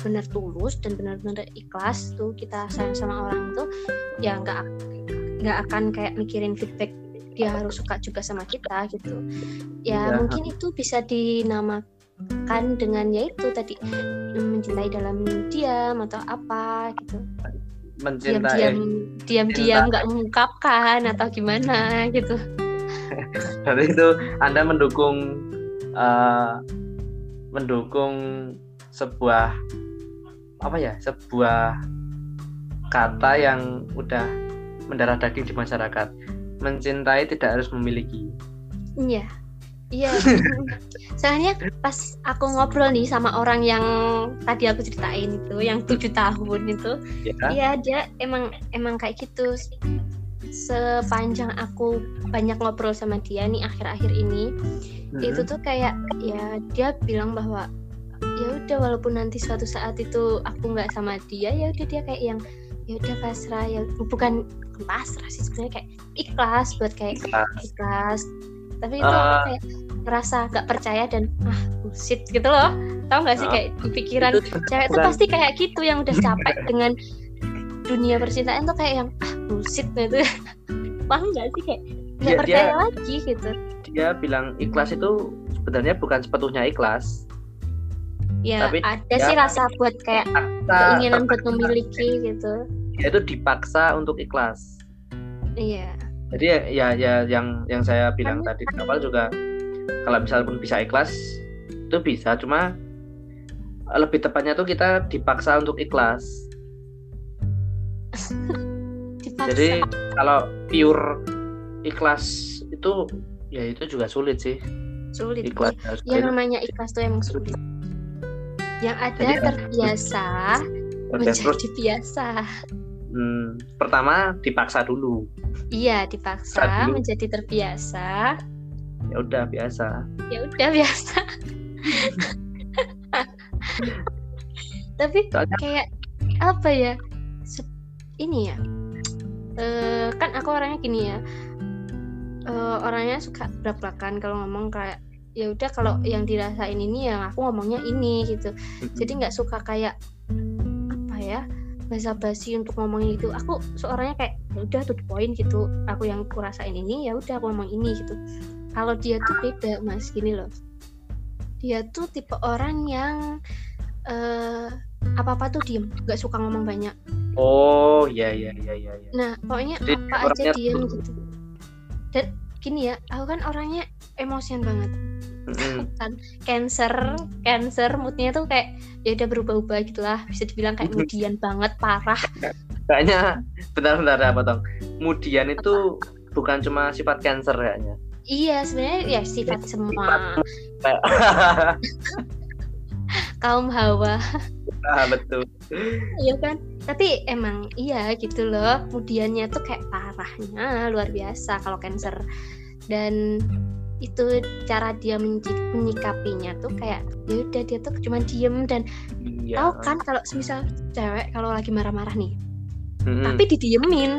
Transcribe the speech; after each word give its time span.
benar-benar 0.00 0.24
tulus 0.32 0.80
dan 0.80 0.96
benar-benar 0.96 1.44
ikhlas 1.52 2.16
tuh 2.16 2.32
kita 2.32 2.64
sayang 2.72 2.96
sama 2.96 3.28
orang 3.28 3.52
itu 3.52 3.64
ya 4.24 4.40
nggak 4.40 4.64
nggak 5.44 5.56
akan 5.68 5.92
kayak 5.92 6.16
mikirin 6.16 6.56
feedback 6.56 6.88
dia 7.36 7.52
harus 7.52 7.76
suka 7.80 8.00
juga 8.00 8.20
sama 8.24 8.44
kita 8.44 8.88
gitu. 8.92 9.20
Ya, 9.84 10.12
Ya. 10.12 10.16
mungkin 10.20 10.44
itu 10.48 10.72
bisa 10.76 11.00
dinamakan 11.04 12.76
dengan 12.76 13.12
ya 13.12 13.28
itu 13.32 13.48
tadi 13.52 13.76
mencintai 14.36 14.88
dalam 14.92 15.24
diam 15.48 16.04
atau 16.04 16.20
apa 16.28 16.92
gitu. 17.00 17.16
Mencintai. 18.00 18.40
Diam-diam 18.40 18.76
diam-diam 19.24 19.82
nggak 19.88 20.04
mengungkapkan 20.08 21.04
atau 21.12 21.26
gimana 21.32 22.08
gitu. 22.12 22.36
Berarti 23.64 23.84
itu 23.88 24.08
Anda 24.40 24.60
mendukung 24.64 25.16
eh, 25.96 26.52
mendukung 27.52 28.14
sebuah 28.92 29.54
apa 30.60 30.76
ya 30.76 30.92
sebuah 31.00 31.80
kata 32.90 33.32
yang 33.38 33.86
udah 33.96 34.26
mendarah 34.90 35.16
daging 35.16 35.46
di 35.46 35.54
masyarakat 35.54 36.10
mencintai 36.60 37.24
tidak 37.30 37.56
harus 37.56 37.68
memiliki 37.72 38.28
Iya, 38.98 39.26
iya. 39.94 40.10
Soalnya 41.20 41.54
pas 41.78 42.18
aku 42.26 42.50
ngobrol 42.50 42.90
nih 42.90 43.06
sama 43.06 43.30
orang 43.38 43.62
yang 43.62 43.84
tadi 44.42 44.66
aku 44.66 44.82
ceritain 44.82 45.38
itu, 45.38 45.56
yang 45.62 45.84
tujuh 45.86 46.10
tahun 46.10 46.74
itu, 46.74 46.92
ya 47.22 47.34
iya 47.52 47.68
dia 47.78 47.98
emang 48.18 48.50
emang 48.74 48.98
kayak 48.98 49.20
gitu. 49.20 49.54
Sepanjang 50.50 51.54
aku 51.54 52.02
banyak 52.34 52.58
ngobrol 52.58 52.90
sama 52.90 53.22
dia 53.22 53.46
nih 53.46 53.62
akhir-akhir 53.62 54.10
ini, 54.10 54.50
Mm-mm. 55.14 55.22
itu 55.22 55.46
tuh 55.46 55.62
kayak 55.62 55.94
ya 56.18 56.58
dia 56.74 56.88
bilang 57.06 57.36
bahwa 57.36 57.70
ya 58.20 58.46
udah 58.56 58.76
walaupun 58.78 59.14
nanti 59.14 59.36
suatu 59.36 59.64
saat 59.64 59.96
itu 59.96 60.38
aku 60.42 60.64
nggak 60.70 60.90
sama 60.90 61.16
dia 61.26 61.50
ya 61.50 61.70
udah 61.70 61.86
dia 61.86 62.00
kayak 62.02 62.22
yang 62.22 62.38
ya 62.84 62.96
udah 62.96 63.16
pasrah 63.20 63.64
ya 63.64 63.80
bukan 64.02 64.44
pasrah 64.82 65.28
sih 65.28 65.42
sebenarnya 65.42 65.72
kayak 65.74 65.88
ikhlas 66.16 66.68
buat 66.74 66.92
kayak 66.94 67.20
Ikhlas. 67.20 67.48
ikhlas. 67.62 68.20
Tapi 68.80 68.96
itu 68.96 69.04
Ah. 69.06 69.20
aku 69.20 69.36
kayak 69.46 69.62
ngerasa 70.00 70.36
gak 70.48 70.66
percaya 70.66 71.04
dan 71.04 71.28
ah 71.44 71.60
bullshit 71.78 72.24
gitu 72.26 72.48
loh. 72.48 72.72
Tau 73.06 73.20
gak 73.20 73.36
sih 73.36 73.44
Ah. 73.44 73.52
kayak 73.52 73.68
di 73.76 73.88
pikiran 73.92 74.32
Itu 74.34 74.48
cewek 74.64 74.88
bukan- 74.88 75.04
pasti 75.04 75.24
kayak 75.26 75.50
gitu 75.54 75.80
yang 75.84 76.00
udah 76.00 76.16
capek 76.16 76.56
dengan 76.70 76.90
dunia 77.84 78.16
percintaan 78.16 78.64
tuh 78.64 78.72
kayak 78.74 78.94
yang 78.96 79.08
ah 79.20 79.32
bullshit 79.46 79.84
gitu. 79.92 80.24
Paham 81.12 81.28
gak 81.30 81.46
sih? 81.52 81.62
Kayak 81.62 81.80
nggak 82.16 82.24
Dia- 82.26 82.38
percaya 82.38 82.64
dia- 82.64 82.78
lagi 82.78 83.16
gitu. 83.22 83.50
dia 83.90 84.08
bilang 84.14 84.54
ikhlas 84.56 84.90
itu 84.90 85.10
sebenarnya 85.52 85.94
bukan 85.94 86.20
sepenuhnya 86.20 86.62
ikhlas 86.64 87.26
ya 88.40 88.68
Tapi 88.68 88.78
ada 88.80 89.04
dia- 89.06 89.20
sih 89.22 89.34
rasa 89.34 89.68
buat 89.76 89.94
kayak 90.02 90.26
Paksa- 90.28 90.96
keinginan 90.96 91.28
buat 91.28 91.42
memiliki 91.44 92.08
gitu. 92.22 92.52
Dia 92.96 93.08
itu 93.08 93.20
dipaksa 93.24 93.96
untuk 93.96 94.16
ikhlas. 94.16 94.80
Iya. 95.54 95.92
Jadi 96.30 96.44
ya, 96.46 96.58
ya 96.68 96.86
ya 96.94 97.14
yang 97.26 97.66
yang 97.66 97.82
saya 97.82 98.14
bilang 98.14 98.40
tadi 98.40 98.62
di 98.62 98.76
awal 98.78 99.02
juga 99.02 99.26
kalau 100.06 100.18
misalnya 100.22 100.46
pun 100.46 100.56
bisa 100.56 100.78
ikhlas 100.78 101.10
itu 101.68 101.96
bisa. 101.98 102.38
Cuma 102.38 102.72
lebih 103.90 104.22
tepatnya 104.22 104.54
tuh 104.54 104.62
kita 104.64 105.10
dipaksa 105.10 105.58
untuk 105.58 105.74
ikhlas. 105.76 106.22
Dipaksa. 109.20 109.48
Jadi 109.52 109.68
kalau 110.14 110.38
pure 110.70 111.04
ikhlas 111.82 112.24
itu 112.70 113.04
ya 113.50 113.66
itu 113.66 113.84
juga 113.88 114.06
sulit 114.06 114.38
sih. 114.38 114.56
Sulit. 115.10 115.42
Ikhlas 115.44 115.74
harus 115.82 116.00
yang 116.06 116.30
namanya 116.30 116.62
ikhlas 116.62 116.94
tuh 116.94 117.02
emang 117.02 117.20
sulit 117.20 117.52
yang 118.80 118.96
ada 118.96 119.20
Jadi- 119.20 119.40
terbiasa 119.44 120.26
menjadi 121.10 121.68
biasa. 121.76 122.26
Hmm, 123.10 123.58
pertama 123.74 124.38
dipaksa 124.38 124.86
dulu. 124.86 125.26
Iya 125.74 126.06
dipaksa 126.06 126.86
dulu. 126.86 127.02
menjadi 127.02 127.26
terbiasa. 127.26 128.38
Ya 129.10 129.16
udah 129.18 129.42
biasa. 129.50 130.06
Ya 130.30 130.38
udah 130.46 130.68
biasa. 130.70 131.18
Tapi 135.00 135.18
soalnya 135.32 135.56
kayak 135.58 135.86
apa 136.38 136.70
ya? 136.70 136.94
Ini 138.20 138.38
ya? 138.52 138.56
Eh 139.58 140.08
kan 140.20 140.30
aku 140.36 140.54
orangnya 140.54 140.78
gini 140.78 141.00
ya. 141.10 141.18
Eh, 142.46 142.76
orangnya 142.80 143.18
suka 143.20 143.50
belak-belakan 143.60 144.22
kalau 144.22 144.44
ngomong 144.44 144.72
kayak 144.72 145.02
ya 145.40 145.46
udah 145.48 145.68
kalau 145.72 145.96
yang 146.04 146.28
dirasain 146.28 146.76
ini 146.76 147.08
ya 147.08 147.32
aku 147.32 147.40
ngomongnya 147.48 147.80
ini 147.80 148.28
gitu. 148.28 148.52
Jadi 148.92 149.24
nggak 149.24 149.32
suka 149.32 149.64
kayak 149.64 149.96
apa 150.92 151.16
ya 151.16 151.40
basa-basi 151.88 152.60
untuk 152.60 152.76
ngomongin 152.76 153.16
itu. 153.16 153.32
Aku 153.32 153.58
seorangnya 153.80 154.14
kayak 154.20 154.34
ya 154.52 154.60
udah 154.68 154.80
tuh 154.84 154.96
poin 155.08 155.32
gitu. 155.32 155.64
Aku 155.88 156.04
yang 156.04 156.28
kurasain 156.28 156.76
ini 156.76 157.08
ya 157.08 157.16
udah 157.16 157.40
aku 157.40 157.48
ngomong 157.48 157.72
ini 157.72 157.96
gitu. 157.96 158.14
Kalau 158.76 158.94
dia 158.94 159.16
tuh 159.24 159.34
beda 159.40 159.80
mas. 159.80 160.12
Gini 160.12 160.36
loh. 160.36 160.52
Dia 161.64 161.82
tuh 161.88 162.04
tipe 162.12 162.36
orang 162.44 162.84
yang 162.84 163.40
eh 164.08 164.68
apa 165.16 165.32
apa 165.32 165.48
tuh 165.48 165.64
diem 165.64 165.88
nggak 166.04 166.20
suka 166.20 166.36
ngomong 166.36 166.68
banyak. 166.68 166.92
Oh 167.40 168.04
ya 168.04 168.32
ya 168.36 168.52
ya 168.52 168.74
ya 168.76 168.92
ya 168.96 169.10
nah 169.16 169.32
pokoknya 169.46 169.76
Jadi 169.80 169.92
apa 170.12 170.28
aja 170.28 170.52
diem 170.52 170.76
tuh- 170.76 170.90
gitu. 170.98 171.10
Dan 172.10 172.26
gini 172.60 172.92
ya 172.92 172.94
aku 173.08 173.24
kan 173.28 173.40
orangnya 173.48 173.84
emosian 174.20 174.60
banget. 174.60 174.90
Kan? 175.98 176.12
Cancer 176.44 176.92
cancer 177.42 177.90
moodnya 177.96 178.30
tuh 178.30 178.44
kayak 178.46 178.76
ya 179.02 179.16
udah 179.16 179.26
berubah-ubah 179.28 179.78
gitulah. 179.86 180.20
Bisa 180.28 180.44
dibilang 180.46 180.76
kayak 180.76 180.92
kemudian 180.92 181.34
banget 181.40 181.72
parah. 181.80 182.20
Kayaknya 182.86 183.40
bentar-bentar 183.72 184.18
ya 184.18 184.30
potong. 184.34 184.60
Kemudian 184.98 185.46
itu 185.50 185.98
bukan 186.34 186.60
cuma 186.62 186.90
sifat 186.90 187.22
cancer 187.22 187.54
kayaknya. 187.54 187.94
Iya 188.28 188.62
sebenarnya 188.62 188.98
ya 189.08 189.22
sifat 189.24 189.60
semua. 189.66 190.38
Kayak- 190.84 191.02
kaum 193.42 193.66
hawa. 193.72 194.20
Ah, 194.86 195.04
betul. 195.10 195.42
Iya 196.20 196.34
kan? 196.38 196.56
Tapi 196.84 197.24
emang 197.26 197.68
iya 197.74 198.12
gitu 198.14 198.46
loh. 198.46 198.86
Kemudiannya 198.92 199.48
tuh 199.50 199.62
kayak 199.64 199.82
parahnya 199.90 200.92
luar 200.92 201.08
biasa 201.10 201.58
kalau 201.64 201.80
cancer. 201.80 202.14
Dan 202.86 203.40
itu 204.00 204.40
cara 204.64 204.96
dia 204.96 205.20
menyikapinya 205.20 206.56
tuh 206.64 206.72
kayak 206.80 207.04
ya 207.28 207.44
udah 207.44 207.62
dia 207.68 207.78
tuh 207.84 207.92
cuma 208.00 208.18
diem 208.24 208.64
dan 208.64 208.88
iya. 209.20 209.60
tahu 209.60 209.70
kan 209.84 209.96
kalau 210.00 210.20
semisal 210.24 210.64
cewek 210.96 211.28
kalau 211.36 211.52
lagi 211.52 211.68
marah-marah 211.68 212.16
nih 212.16 212.32
Mm-mm. 213.04 213.24
tapi 213.24 213.42
didiemin. 213.56 214.12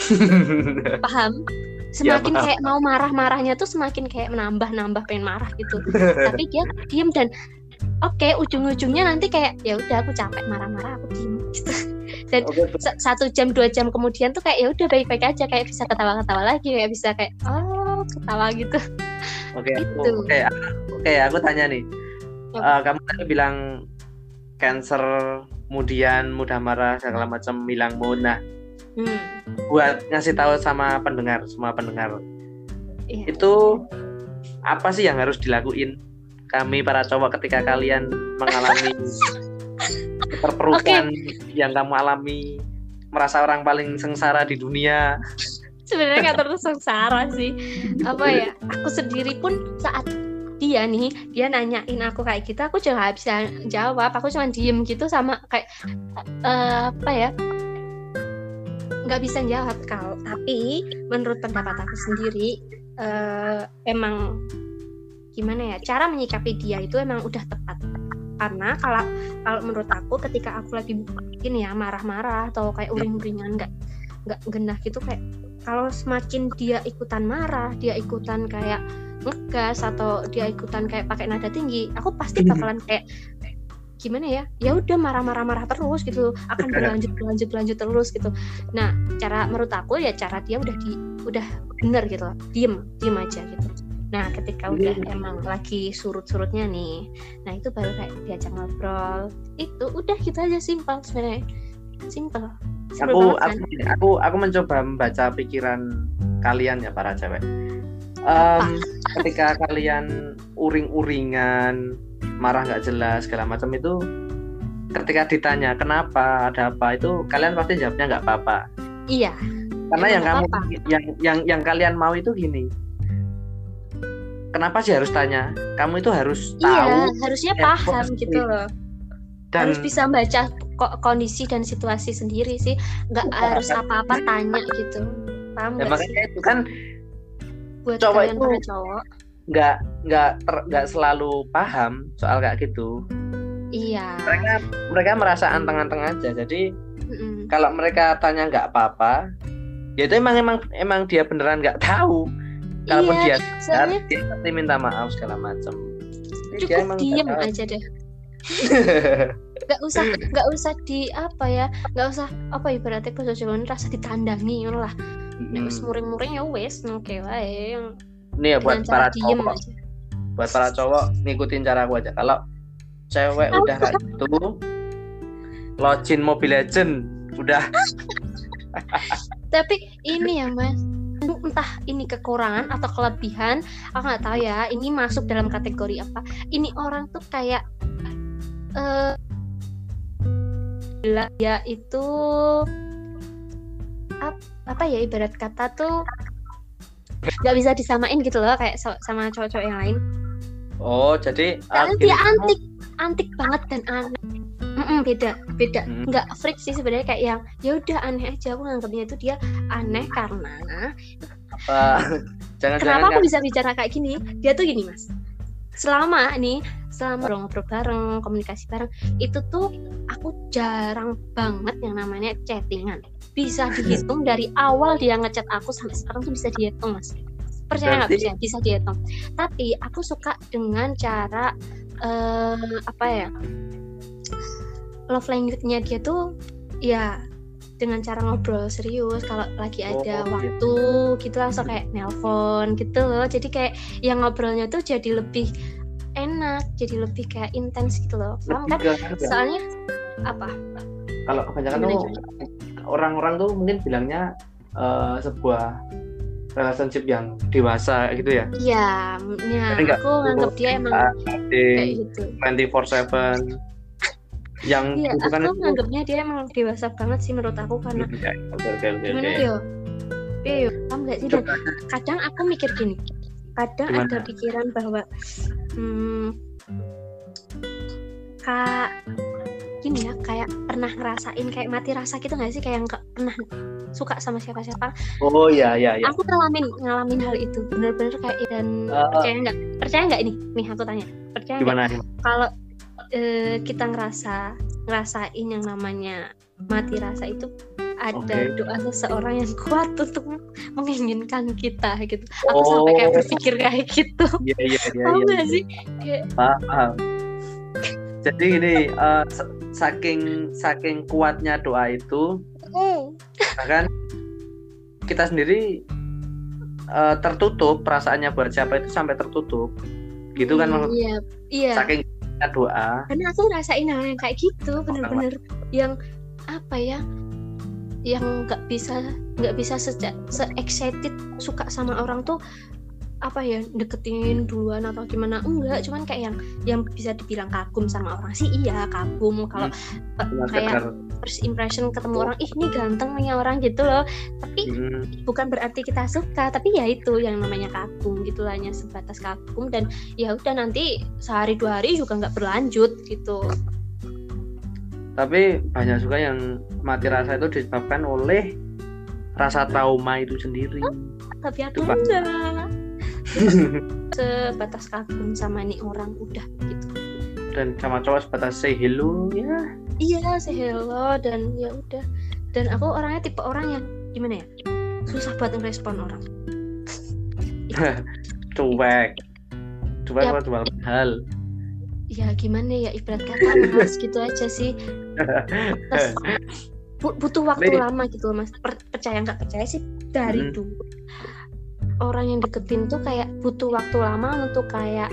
Paham? 1.04 1.32
Semakin 1.90 2.34
paham. 2.38 2.44
kayak 2.46 2.60
mau 2.62 2.78
marah-marahnya 2.78 3.58
tuh 3.58 3.66
semakin 3.66 4.06
kayak 4.06 4.30
menambah-nambah 4.30 5.10
pengen 5.10 5.26
marah 5.26 5.50
gitu. 5.58 5.82
Tapi 6.30 6.46
dia 6.46 6.62
diem 6.86 7.10
dan 7.10 7.26
oke 8.06 8.28
ujung-ujungnya 8.46 9.10
nanti 9.10 9.26
kayak 9.26 9.58
ya 9.66 9.74
udah 9.74 10.06
aku 10.06 10.14
capek 10.14 10.44
marah-marah 10.46 10.96
aku 11.00 11.06
diem. 11.18 11.34
Gitu. 11.50 11.74
Dan 12.30 12.46
Oke, 12.46 12.62
sa- 12.78 12.94
satu 13.02 13.26
jam 13.34 13.50
dua 13.50 13.66
jam 13.66 13.90
kemudian 13.90 14.30
tuh 14.30 14.38
kayak 14.38 14.58
ya 14.62 14.70
udah 14.70 14.86
baik-baik 14.86 15.34
aja. 15.34 15.50
Kayak 15.50 15.66
bisa 15.66 15.82
ketawa-ketawa 15.82 16.42
lagi 16.46 16.68
kayak 16.70 16.90
bisa 16.94 17.10
kayak 17.18 17.34
oh 17.42 17.79
ketawa 18.06 18.46
gitu. 18.54 18.78
Oke 19.58 19.72
Gitu. 19.74 20.10
oke 20.14 20.36
oke 20.94 21.12
aku 21.26 21.36
tanya 21.42 21.64
nih? 21.68 21.82
Eh, 22.54 22.80
kamu 22.82 23.00
tadi 23.06 23.22
bilang 23.26 23.86
cancer 24.58 25.02
kemudian 25.70 26.34
mudah 26.34 26.58
marah 26.58 26.98
segala 26.98 27.26
macam 27.26 27.66
bilang 27.66 27.94
mood. 27.98 28.22
Nah 28.22 28.38
hmm, 28.98 29.18
buat 29.70 30.02
ngasih 30.10 30.34
tahu 30.34 30.58
sama 30.58 30.98
pendengar 31.02 31.44
semua 31.46 31.74
pendengar. 31.74 32.18
Iya. 33.10 33.34
itu 33.34 33.82
apa 34.62 34.94
sih 34.94 35.02
yang 35.02 35.18
harus 35.18 35.34
dilakuin? 35.42 35.98
Kami 36.46 36.82
para 36.82 37.02
cowok 37.02 37.38
ketika 37.38 37.62
kalian 37.66 38.06
mengalami 38.38 38.94
keterpurukan 40.30 41.10
yang 41.50 41.74
kamu 41.74 41.92
alami 41.98 42.62
merasa 43.10 43.42
orang 43.42 43.66
paling 43.66 43.98
sengsara 43.98 44.46
di 44.46 44.54
dunia 44.54 45.18
sebenarnya 45.90 46.30
nggak 46.30 46.38
terus 46.38 46.62
sengsara 46.62 47.26
sih. 47.34 47.50
Apa 48.06 48.24
ya 48.30 48.48
aku 48.70 48.88
sendiri 48.88 49.34
pun 49.42 49.58
saat 49.82 50.06
dia 50.60 50.84
nih 50.84 51.08
dia 51.32 51.48
nanyain 51.48 52.04
aku 52.04 52.20
kayak 52.20 52.44
gitu 52.44 52.60
aku 52.60 52.78
juga 52.78 53.10
nggak 53.10 53.14
bisa 53.18 53.34
jawab. 53.66 54.14
Aku 54.14 54.30
cuma 54.30 54.46
diem 54.46 54.86
gitu 54.86 55.10
sama 55.10 55.42
kayak 55.50 55.66
eh, 56.46 56.94
apa 56.94 57.10
ya 57.10 57.30
nggak 59.10 59.20
bisa 59.26 59.42
jawab. 59.42 59.76
Kalau 59.90 60.14
tapi 60.22 60.86
menurut 61.10 61.42
pendapat 61.42 61.74
aku 61.82 61.96
sendiri 61.98 62.62
eh, 63.02 63.66
emang 63.90 64.38
gimana 65.34 65.74
ya 65.74 65.76
cara 65.82 66.06
menyikapi 66.06 66.54
dia 66.60 66.78
itu 66.78 67.00
emang 67.00 67.24
udah 67.26 67.42
tepat. 67.50 67.78
Karena 68.40 68.72
kalau 68.80 69.04
kalau 69.44 69.60
menurut 69.66 69.90
aku 69.92 70.16
ketika 70.28 70.64
aku 70.64 70.80
lagi 70.80 70.96
gini 71.40 71.64
ya 71.64 71.72
marah-marah 71.72 72.52
atau 72.52 72.72
kayak 72.72 72.92
uring-uringan 72.92 73.56
nggak 73.56 73.72
nggak 74.28 74.40
genah 74.52 74.76
gitu 74.84 75.00
kayak 75.00 75.20
kalau 75.64 75.92
semakin 75.92 76.48
dia 76.56 76.80
ikutan 76.88 77.24
marah, 77.28 77.76
dia 77.76 77.96
ikutan 77.96 78.48
kayak 78.48 78.80
ngegas 79.20 79.84
atau 79.84 80.24
dia 80.32 80.48
ikutan 80.48 80.88
kayak 80.88 81.04
pakai 81.08 81.28
nada 81.28 81.52
tinggi, 81.52 81.92
aku 81.92 82.16
pasti 82.16 82.40
bakalan 82.40 82.80
kayak 82.88 83.04
gimana 84.00 84.26
ya? 84.26 84.42
Ya 84.64 84.72
udah 84.80 84.96
marah-marah 84.96 85.44
marah 85.44 85.64
terus 85.68 86.00
gitu. 86.08 86.32
Akan 86.48 86.72
berlanjut 86.72 87.12
berlanjut 87.12 87.52
berlanjut 87.52 87.76
terus 87.76 88.08
gitu. 88.16 88.32
Nah 88.72 88.96
cara 89.20 89.44
menurut 89.44 89.68
aku 89.68 90.00
ya 90.00 90.16
cara 90.16 90.40
dia 90.40 90.56
udah 90.56 90.72
di 90.80 90.96
udah 91.28 91.44
bener 91.84 92.08
gitu 92.08 92.32
loh. 92.32 92.36
Diem 92.56 92.80
diem 92.96 93.16
aja 93.20 93.44
gitu. 93.44 93.68
Nah 94.10 94.32
ketika 94.32 94.72
udah 94.72 94.96
emang 95.12 95.44
lagi 95.44 95.92
surut-surutnya 95.92 96.66
nih 96.66 97.12
nah 97.44 97.52
itu 97.52 97.68
baru 97.68 97.92
kayak 98.00 98.12
diajak 98.24 98.52
ngobrol. 98.56 99.28
Itu 99.60 99.92
udah 99.92 100.16
gitu 100.24 100.38
aja 100.40 100.58
simpel 100.58 101.04
sebenarnya 101.04 101.44
simpel 102.08 102.48
aku 102.98 103.38
aku 103.38 103.62
aku 103.86 104.08
aku 104.18 104.36
mencoba 104.36 104.82
membaca 104.82 105.30
pikiran 105.30 106.10
kalian 106.42 106.82
ya 106.82 106.90
para 106.90 107.14
cewek. 107.14 107.44
Um, 108.20 108.76
ketika 109.16 109.56
kalian 109.68 110.36
uring-uringan 110.58 111.96
marah 112.36 112.68
nggak 112.68 112.84
jelas 112.84 113.24
segala 113.24 113.48
macam 113.48 113.72
itu 113.72 113.96
ketika 114.90 115.30
ditanya 115.30 115.78
kenapa? 115.78 116.50
Ada 116.50 116.74
apa? 116.74 116.98
itu 116.98 117.24
kalian 117.30 117.54
pasti 117.54 117.78
jawabnya 117.78 118.16
nggak 118.16 118.22
apa-apa. 118.26 118.58
Iya. 119.06 119.32
Karena 119.90 120.06
yang 120.06 120.24
kamu 120.26 120.44
yang 120.86 121.04
yang 121.18 121.38
yang 121.46 121.60
kalian 121.62 121.94
mau 121.94 122.12
itu 122.12 122.34
gini. 122.34 122.66
Kenapa 124.50 124.82
sih 124.82 124.98
harus 124.98 125.14
tanya? 125.14 125.54
Kamu 125.78 126.02
itu 126.02 126.10
harus 126.10 126.58
iya, 126.58 126.82
tahu 126.82 126.98
harusnya 127.22 127.54
paham 127.54 128.04
gitu 128.18 128.40
loh. 128.42 128.66
dan 129.50 129.70
harus 129.70 129.82
bisa 129.82 130.06
baca 130.06 130.46
kondisi 131.04 131.44
dan 131.44 131.60
situasi 131.60 132.16
sendiri 132.16 132.56
sih. 132.56 132.74
Nggak 133.12 133.28
harus 133.34 133.68
apa-apa 133.68 134.20
tanya 134.24 134.60
gitu. 134.72 135.04
Paham 135.52 135.76
ya, 135.76 135.84
makanya 135.90 136.22
itu 136.30 136.40
kan 136.40 136.58
buat 137.84 137.98
cowok 138.00 138.22
itu 138.28 138.46
cowok. 138.68 139.02
nggak 139.50 139.76
nggak 140.06 140.30
nggak 140.46 140.86
selalu 140.86 141.44
paham 141.50 142.06
soal 142.16 142.38
kayak 142.38 142.62
gitu. 142.62 143.04
Iya. 143.70 144.18
Mereka 144.22 144.52
mereka 144.94 145.10
merasa 145.18 145.46
anteng-anteng 145.52 146.00
aja. 146.02 146.30
Jadi 146.32 146.70
mm-mm. 147.06 147.46
kalau 147.50 147.70
mereka 147.74 148.18
tanya 148.22 148.46
nggak 148.50 148.74
apa-apa 148.74 149.30
ya 149.98 150.06
itu 150.06 150.14
emang 150.16 150.38
emang 150.38 150.56
emang 150.76 151.00
dia 151.10 151.26
beneran 151.26 151.60
nggak 151.60 151.82
tahu. 151.82 152.30
Kalaupun 152.88 153.16
iya, 153.22 153.36
dia 153.36 153.60
soalnya... 153.60 154.00
dia 154.08 154.24
pasti 154.24 154.48
minta 154.50 154.74
maaf 154.80 155.12
segala 155.12 155.36
macam. 155.36 155.74
Cukup 156.58 156.98
diem 156.98 157.28
aja 157.28 157.62
deh 157.62 158.09
nggak 159.68 159.80
usah 159.84 160.04
nggak 160.32 160.46
usah 160.50 160.72
di 160.88 161.06
apa 161.12 161.46
ya 161.46 161.66
nggak 161.94 162.08
usah 162.10 162.28
apa 162.50 162.74
ibaratnya 162.74 163.12
bahasa 163.12 163.36
Jawa 163.36 163.60
rasa 163.68 163.86
ditandangi 163.92 164.66
lah. 164.66 164.92
Hmm. 165.40 165.72
muring-muring 165.72 166.36
ya 166.36 166.44
wes 166.44 166.84
oke 166.84 167.16
lah 167.24 167.40
yang 167.40 167.96
ini 168.36 168.56
ya 168.56 168.58
buat 168.60 168.84
para 168.84 169.08
cowok. 169.12 169.56
buat 170.36 170.50
para 170.52 170.68
cowok 170.72 171.04
ngikutin 171.24 171.64
cara 171.64 171.84
aku 171.88 172.00
aja. 172.00 172.12
Kalau 172.16 172.44
cewek 173.10 173.48
udah 173.52 173.76
kayak 173.76 173.94
gitu 174.00 174.60
login 175.80 176.20
Mobile 176.20 176.60
Legend 176.60 176.92
udah. 177.40 177.64
Tapi 179.54 179.76
ini 180.06 180.44
ya 180.44 180.46
mas. 180.52 180.78
Entah 181.20 181.76
ini 181.84 182.08
kekurangan 182.08 182.72
atau 182.72 182.88
kelebihan 182.96 183.60
aku 183.92 184.04
nggak 184.08 184.24
tahu 184.24 184.36
ya. 184.40 184.68
Ini 184.72 184.88
masuk 184.92 185.28
dalam 185.28 185.52
kategori 185.52 186.00
apa. 186.00 186.20
Ini 186.52 186.72
orang 186.76 187.08
tuh 187.12 187.24
kayak 187.28 187.64
uh, 188.76 189.14
ya 191.40 191.64
itu 191.64 192.04
apa 194.68 194.84
ya 194.86 194.98
ibarat 195.02 195.32
kata 195.34 195.72
tuh 195.74 196.04
nggak 197.44 197.56
bisa 197.56 197.70
disamain 197.76 198.20
gitu 198.20 198.40
loh 198.40 198.56
kayak 198.56 198.80
sama 198.80 199.28
cowok-cowok 199.32 199.64
yang 199.64 199.78
lain. 199.80 199.96
Oh 200.80 201.16
jadi 201.20 201.60
karena 201.68 201.92
dia 202.00 202.16
antik 202.16 202.60
antik 202.96 203.28
banget 203.36 203.62
dan 203.68 203.82
aneh 203.88 204.24
Mm-mm, 204.80 205.04
beda 205.04 205.36
beda 205.60 205.82
hmm. 205.84 206.08
nggak 206.08 206.26
freak 206.40 206.56
sih 206.56 206.72
sebenarnya 206.72 207.04
kayak 207.04 207.22
yang 207.22 207.40
ya 207.60 207.76
udah 207.76 207.98
aneh 208.00 208.32
aja 208.32 208.56
aku 208.56 208.62
nganggapnya 208.64 209.02
itu 209.04 209.16
dia 209.20 209.34
aneh 209.68 210.06
karena 210.08 210.56
apa? 211.52 211.80
Jangan 212.60 212.78
kenapa 212.80 213.06
aku 213.12 213.20
bisa 213.24 213.40
bicara 213.44 213.76
kayak 213.76 213.92
gini? 213.92 214.16
Dia 214.40 214.56
tuh 214.56 214.64
gini 214.64 214.88
mas 214.88 215.08
selama 215.80 216.36
nih 216.36 216.60
selama 216.92 217.32
ngobrol 217.48 217.64
bareng 217.64 218.20
komunikasi 218.20 218.68
bareng 218.68 218.92
itu 219.16 219.40
tuh 219.48 219.72
aku 220.12 220.36
jarang 220.52 221.16
banget 221.32 221.80
yang 221.80 221.96
namanya 221.96 222.36
chattingan. 222.44 223.00
Bisa 223.32 223.72
dihitung 223.72 224.28
dari 224.28 224.52
awal 224.60 225.00
dia 225.00 225.16
ngechat 225.16 225.48
aku 225.48 225.72
sampai 225.72 225.96
sekarang 225.96 226.20
tuh 226.28 226.32
bisa 226.36 226.48
dihitung 226.52 227.00
mas. 227.00 227.16
Percaya 227.72 228.04
nggak? 228.04 228.10
Bisa 228.12 228.36
bisa 228.36 228.58
dihitung. 228.60 228.98
Tapi 229.32 229.72
aku 229.80 230.04
suka 230.04 230.36
dengan 230.52 230.92
cara 231.00 231.56
uh, 232.04 232.76
apa 232.84 233.06
ya 233.08 233.28
love 235.08 235.26
language-nya 235.32 235.80
dia 235.80 235.98
tuh 236.04 236.36
ya 236.84 237.24
dengan 237.80 238.04
cara 238.04 238.20
ngobrol 238.20 238.68
serius 238.68 239.24
kalau 239.24 239.48
lagi 239.56 239.80
ada 239.80 240.28
oh, 240.28 240.36
waktu 240.36 240.52
gitu. 240.52 240.74
gitu 241.16 241.36
langsung 241.40 241.64
kayak 241.64 241.88
nelpon 241.96 242.76
gitu 242.76 243.00
loh. 243.00 243.24
Jadi 243.24 243.48
kayak 243.48 243.72
yang 244.04 244.20
ngobrolnya 244.20 244.68
tuh 244.68 244.84
jadi 244.84 245.24
lebih 245.24 245.48
enak 246.20 246.68
jadi 246.76 247.08
lebih 247.08 247.24
kayak 247.32 247.56
intens 247.56 247.96
gitu 248.04 248.20
loh. 248.20 248.36
Paham 248.44 248.68
kan? 248.68 249.16
soalnya 249.16 249.60
apa? 250.28 250.52
Kalau 251.24 251.42
kebanyakan 251.48 251.78
tuh 251.88 252.04
orang-orang 252.84 253.40
tuh 253.40 253.48
mungkin 253.56 253.80
bilangnya 253.80 254.36
uh, 254.76 255.16
sebuah 255.24 255.80
relationship 256.58 257.06
yang 257.06 257.38
dewasa 257.54 258.10
gitu 258.18 258.42
ya. 258.42 258.44
Iya, 258.58 258.88
ya, 259.46 259.66
aku 259.94 260.10
nganggap 260.26 260.52
dia 260.58 260.70
emang 260.76 260.92
kayak 261.48 261.88
gitu. 262.04 262.22
24/7 262.42 263.70
yang 264.64 264.92
iya, 265.00 265.16
aku 265.16 265.36
itu... 265.40 265.52
nganggapnya 265.56 266.00
dia 266.04 266.16
emang 266.20 266.44
dewasa 266.52 266.92
banget 266.92 267.18
sih 267.24 267.32
menurut 267.32 267.56
aku 267.56 267.80
karena 267.80 268.04
ya, 268.12 268.32
okay, 268.52 268.68
okay, 268.76 268.88
okay, 268.92 269.08
gimana 269.08 269.30
yo 269.40 269.56
ya? 270.44 270.54
Yo 270.66 270.70
paham 270.88 271.00
gak 271.08 271.18
sih? 271.20 271.28
Dan 271.28 271.44
kadang 271.88 272.18
aku 272.20 272.40
mikir 272.48 272.70
gini 272.76 272.96
kadang 273.56 273.88
gimana? 273.92 274.08
ada 274.08 274.18
pikiran 274.24 274.66
bahwa 274.72 275.00
hmm, 275.76 276.28
kak 278.40 278.88
gini 279.80 280.06
ya 280.08 280.12
kayak 280.20 280.48
pernah 280.68 280.92
ngerasain 280.92 281.46
kayak 281.48 281.68
mati 281.72 281.96
rasa 281.96 282.20
gitu 282.20 282.36
gak 282.36 282.52
sih? 282.52 282.60
Kayak 282.60 282.84
nggak 282.88 283.02
pernah 283.16 283.36
suka 283.96 284.20
sama 284.20 284.38
siapa-siapa. 284.38 284.92
Oh 285.24 285.48
iya 285.48 285.74
iya 285.76 285.96
iya. 285.98 286.06
Aku 286.12 286.20
ngalamin 286.24 286.68
ngalamin 286.84 287.20
hal 287.24 287.36
itu. 287.36 287.64
Bener-bener 287.72 288.14
kayak 288.20 288.38
dan 288.52 288.92
uh, 288.92 289.08
percaya 289.08 289.34
nggak? 289.40 289.56
Percaya 289.80 290.02
nggak 290.08 290.20
ini? 290.20 290.32
Nih 290.56 290.66
aku 290.68 290.82
tanya. 290.84 291.06
Percaya 291.32 291.58
gimana? 291.64 291.82
Kalau 292.20 292.48
uh, 293.14 293.56
kita 293.62 293.84
ngerasa 293.90 294.56
ngerasain 294.86 295.46
yang 295.46 295.64
namanya 295.66 296.34
mati 296.68 297.00
rasa 297.00 297.32
itu 297.32 297.48
ada 298.00 298.16
okay. 298.16 298.56
doa 298.56 298.76
seseorang 298.88 299.44
yang 299.44 299.52
kuat 299.60 299.92
untuk 299.96 300.24
menginginkan 300.72 301.52
kita 301.52 302.00
gitu. 302.08 302.24
Aku 302.48 302.60
oh. 302.60 302.64
sampai 302.64 302.92
kayak 302.96 303.12
berpikir 303.20 303.54
kayak 303.60 303.84
gitu. 303.92 304.26
Iya 304.40 304.58
iya 304.60 304.80
iya, 304.96 305.04
iya, 305.12 305.42
sih? 305.44 305.62
Kayak... 306.00 306.22
paham. 306.32 306.92
Jadi 308.20 308.46
ini 308.56 308.74
uh, 308.96 309.24
saking 309.72 310.52
saking 310.56 311.04
kuatnya 311.08 311.60
doa 311.60 311.92
itu 311.92 312.40
mm. 312.72 313.16
bahkan 313.56 313.84
kita 315.04 315.28
sendiri 315.28 315.84
uh, 316.88 317.16
tertutup 317.20 317.84
perasaannya 317.84 318.32
buat 318.32 318.52
siapa 318.52 318.80
itu 318.80 318.88
sampai 318.88 319.16
tertutup. 319.16 319.72
Gitu 320.36 320.56
kan 320.56 320.72
mm, 320.72 320.88
iya 320.92 321.14
iya 321.52 321.72
saking 322.40 322.54
doa 322.56 323.04
karena 323.06 323.24
aku 323.28 323.42
rasain 323.52 323.88
hal 323.92 324.04
yang 324.04 324.18
kayak 324.18 324.36
gitu 324.40 324.80
bener-bener 324.80 325.36
yang 325.70 326.00
apa 326.48 326.76
ya 326.76 326.98
yang 328.00 328.48
nggak 328.48 328.64
bisa 328.64 329.12
nggak 329.36 329.54
bisa 329.60 329.76
sejak 329.76 330.16
se 330.32 330.48
excited 330.56 331.12
suka 331.36 331.68
sama 331.68 332.00
orang 332.00 332.24
tuh 332.24 332.40
apa 333.20 333.44
ya 333.44 333.60
deketin 333.76 334.48
duluan 334.48 334.88
atau 334.88 335.04
gimana? 335.04 335.44
Enggak 335.44 335.84
cuman 335.84 336.08
kayak 336.08 336.22
yang 336.32 336.36
yang 336.64 336.80
bisa 336.88 337.12
dibilang 337.12 337.52
kagum 337.52 337.84
sama 337.84 338.16
orang 338.16 338.32
sih 338.32 338.48
iya 338.48 338.88
kagum. 338.88 339.44
Kalau 339.44 339.68
hmm. 339.68 340.48
kayak 340.48 340.92
first 341.20 341.44
impression 341.44 341.92
ketemu 341.92 342.16
orang 342.24 342.36
ih 342.40 342.50
ini 342.56 342.66
ganteng 342.72 343.10
nih 343.20 343.36
orang 343.36 343.60
gitu 343.60 343.84
loh. 343.84 344.08
Tapi 344.40 344.62
hmm. 344.72 345.28
bukan 345.28 345.52
berarti 345.52 345.84
kita 345.84 346.08
suka 346.08 346.48
tapi 346.48 346.72
ya 346.72 346.88
itu 346.88 347.20
yang 347.20 347.36
namanya 347.40 347.68
kagum 347.68 348.24
gitu 348.24 348.48
hanya 348.48 348.72
sebatas 348.72 349.20
kagum. 349.20 349.68
Dan 349.68 349.92
ya 350.16 350.32
udah 350.32 350.56
nanti 350.56 351.04
sehari 351.20 351.60
dua 351.60 351.84
hari 351.84 352.00
juga 352.00 352.16
nggak 352.16 352.34
berlanjut 352.36 353.04
gitu. 353.04 353.44
Tapi 355.12 355.60
banyak 355.76 356.00
juga 356.00 356.16
yang 356.16 356.64
mati 356.80 357.12
rasa 357.12 357.36
itu 357.36 357.60
disebabkan 357.60 358.08
oleh 358.08 358.56
rasa 359.36 359.68
trauma 359.68 360.20
itu 360.20 360.40
sendiri. 360.40 360.80
Tapi 361.40 361.60
aku 361.64 361.84
enggak 361.84 362.59
sebatas 364.16 364.90
kagum 364.90 365.32
sama 365.38 365.62
nih 365.62 365.78
orang 365.82 366.14
udah 366.18 366.42
gitu. 366.66 366.88
Dan 367.50 367.74
sama 367.78 368.02
cowok 368.02 368.26
sebatas 368.26 368.54
say 368.58 368.74
hello 368.74 369.30
ya. 369.34 369.74
Iya 370.00 370.38
say 370.38 370.54
hello 370.56 371.18
dan 371.18 371.54
ya 371.58 371.74
udah. 371.74 372.04
Dan 372.50 372.66
aku 372.70 372.86
orangnya 372.90 373.30
tipe 373.30 373.42
orang 373.42 373.66
yang 373.78 373.84
gimana 374.10 374.42
ya? 374.42 374.46
Susah 375.06 375.34
buat 375.38 375.54
ngerespon 375.54 375.98
orang. 375.98 376.22
Cuek. 378.58 379.10
Cuek 380.06 380.24
yep. 380.26 380.46
buat 380.46 380.70
hal. 380.82 381.22
Ya 382.10 382.34
gimana 382.34 382.74
ya? 382.74 382.90
Ibarat 382.90 383.22
kata 383.22 383.70
mas 383.70 383.94
gitu 383.94 384.18
aja 384.18 384.50
sih. 384.50 384.74
Terus, 385.14 386.14
bu- 387.02 387.14
butuh 387.14 387.46
waktu 387.46 387.70
Nih. 387.70 387.78
lama 387.78 388.10
gitu 388.10 388.34
loh, 388.34 388.42
mas. 388.42 388.50
Per- 388.50 388.82
percaya 388.90 389.22
nggak 389.22 389.38
percaya 389.38 389.62
sih? 389.62 389.78
Dari 390.10 390.42
Hmm. 390.42 390.54
dulu 390.54 390.82
orang 392.00 392.26
yang 392.26 392.40
deketin 392.40 392.88
tuh 392.88 393.00
kayak 393.00 393.28
butuh 393.40 393.68
waktu 393.70 393.96
lama 393.96 394.48
untuk 394.48 394.66
kayak 394.66 395.12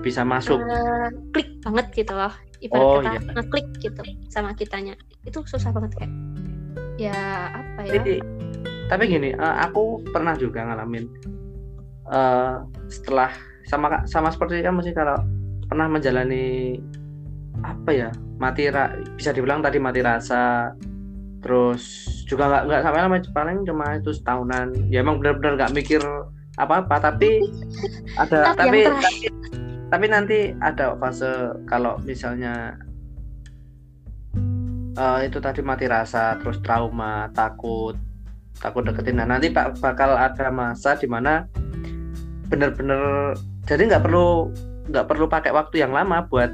bisa 0.00 0.22
masuk. 0.22 0.60
eh, 0.60 1.08
klik 1.32 1.58
banget 1.60 1.86
gitu 1.94 2.12
loh. 2.14 2.32
Ibarat 2.60 2.84
Oh, 2.84 3.00
kata 3.00 3.10
iya. 3.12 3.20
ngeklik 3.34 3.68
gitu 3.80 4.00
sama 4.28 4.54
kitanya. 4.54 4.94
Itu 5.24 5.44
susah 5.44 5.72
banget 5.72 5.92
kayak. 6.00 6.12
Ya 6.96 7.16
apa 7.50 7.80
ya? 7.84 7.92
Jadi, 7.98 8.14
tapi 8.86 9.02
gini, 9.08 9.30
eh, 9.32 9.56
aku 9.60 10.00
pernah 10.08 10.32
juga 10.34 10.64
ngalamin 10.64 11.04
eh, 12.04 12.54
setelah 12.86 13.32
sama 13.64 14.04
sama 14.04 14.28
seperti 14.28 14.60
kamu 14.60 14.84
sih 14.84 14.92
kalau 14.92 15.16
pernah 15.64 15.88
menjalani 15.88 16.76
apa 17.64 17.90
ya 17.90 18.10
mati 18.36 18.68
ra- 18.68 18.92
bisa 19.16 19.32
dibilang 19.32 19.64
tadi 19.64 19.80
mati 19.80 20.04
rasa 20.04 20.68
terus 21.40 22.04
juga 22.24 22.48
nggak 22.48 22.62
nggak 22.68 22.80
sampai 22.82 23.00
lama 23.04 23.16
paling 23.32 23.58
cuma 23.68 23.86
itu 23.96 24.10
setahunan. 24.16 24.72
Ya 24.88 25.04
emang 25.04 25.20
benar-benar 25.20 25.60
nggak 25.60 25.74
mikir 25.76 26.02
apa-apa 26.56 27.10
tapi 27.10 27.42
ada 28.14 28.54
Tapi 28.54 28.58
tapi 28.58 28.78
tapi, 28.86 29.26
tapi 29.90 30.06
nanti 30.06 30.38
ada 30.62 30.94
fase 30.96 31.58
kalau 31.66 31.98
misalnya 32.06 32.78
eh, 34.94 35.18
itu 35.26 35.38
tadi 35.42 35.60
mati 35.60 35.90
rasa 35.90 36.38
terus 36.40 36.62
trauma 36.62 37.28
takut 37.34 37.98
takut 38.58 38.86
deketin. 38.86 39.18
Nah 39.20 39.26
nanti 39.28 39.50
pak 39.50 39.78
bakal 39.82 40.14
ada 40.14 40.48
masa 40.48 40.94
di 40.96 41.10
mana 41.10 41.44
bener-bener 42.48 43.34
jadi 43.64 43.88
nggak 43.88 44.04
perlu 44.04 44.52
nggak 44.92 45.06
perlu 45.08 45.26
pakai 45.26 45.50
waktu 45.50 45.80
yang 45.80 45.90
lama 45.96 46.28
buat 46.28 46.52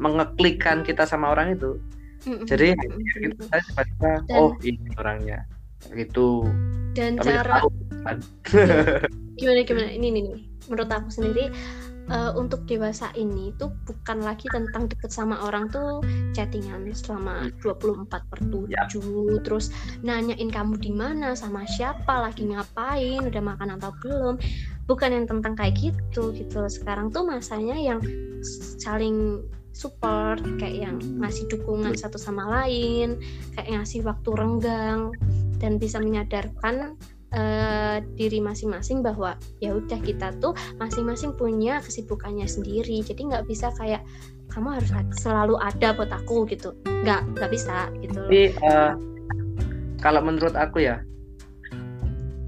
mengeklikkan 0.00 0.82
kita 0.82 1.06
sama 1.06 1.32
orang 1.32 1.54
itu 1.54 1.78
Jadi 2.24 2.76
kita 2.76 3.56
tiba-tiba 3.64 4.10
Dan- 4.28 4.38
oh 4.38 4.52
ini 4.60 4.88
orangnya. 5.00 5.38
Gitu. 5.88 6.44
Dan 6.92 7.16
tapi 7.16 7.32
cara 7.32 7.64
tahu 7.64 7.68
kan. 8.04 8.16
gimana 9.40 9.60
gimana? 9.64 9.88
Ini 9.88 10.06
nih 10.12 10.24
menurut 10.68 10.90
aku 10.92 11.08
sendiri 11.08 11.48
eh, 12.10 12.32
untuk 12.36 12.68
dewasa 12.68 13.08
ini 13.16 13.56
tuh 13.56 13.72
bukan 13.88 14.20
lagi 14.20 14.46
tentang 14.52 14.86
deket 14.90 15.08
sama 15.08 15.40
orang 15.46 15.72
tuh 15.72 16.04
chattingan 16.36 16.84
selama 16.92 17.48
24 17.64 18.06
per 18.10 18.40
7 18.44 18.68
Yap. 18.68 18.86
terus 19.42 19.72
nanyain 20.04 20.50
kamu 20.52 20.76
di 20.76 20.92
mana 20.92 21.32
sama 21.32 21.64
siapa 21.64 22.28
lagi 22.28 22.44
ngapain 22.50 23.24
udah 23.24 23.42
makan 23.42 23.80
atau 23.80 23.90
belum. 24.04 24.36
Bukan 24.90 25.10
yang 25.14 25.26
tentang 25.30 25.54
kayak 25.54 25.78
gitu 25.78 26.34
gitu. 26.34 26.66
Sekarang 26.66 27.14
tuh 27.14 27.22
masanya 27.22 27.78
yang 27.78 28.02
saling 28.82 29.46
support 29.70 30.42
kayak 30.58 30.90
yang 30.90 30.96
ngasih 31.22 31.46
dukungan 31.46 31.94
satu 31.94 32.18
sama 32.18 32.46
lain 32.46 33.18
kayak 33.54 33.68
ngasih 33.80 34.02
waktu 34.02 34.30
renggang 34.34 35.14
dan 35.60 35.76
bisa 35.76 36.00
menyadarkan 36.00 36.96
eh, 37.30 38.02
diri 38.18 38.42
masing-masing 38.42 39.04
bahwa 39.04 39.38
ya 39.62 39.76
udah 39.76 40.00
kita 40.02 40.34
tuh 40.42 40.56
masing-masing 40.82 41.36
punya 41.36 41.78
kesibukannya 41.84 42.48
sendiri. 42.48 43.04
Jadi 43.04 43.30
nggak 43.30 43.46
bisa 43.46 43.70
kayak 43.78 44.02
kamu 44.50 44.82
harus 44.82 44.90
selalu 45.14 45.54
ada 45.62 45.94
buat 45.94 46.10
aku 46.10 46.48
gitu. 46.50 46.74
Nggak 47.06 47.38
nggak 47.38 47.50
bisa 47.52 47.92
gitu 48.02 48.18
loh. 48.18 48.30
Tapi 48.32 48.42
eh, 48.50 48.92
kalau 50.00 50.20
menurut 50.24 50.56
aku 50.56 50.82
ya 50.82 51.04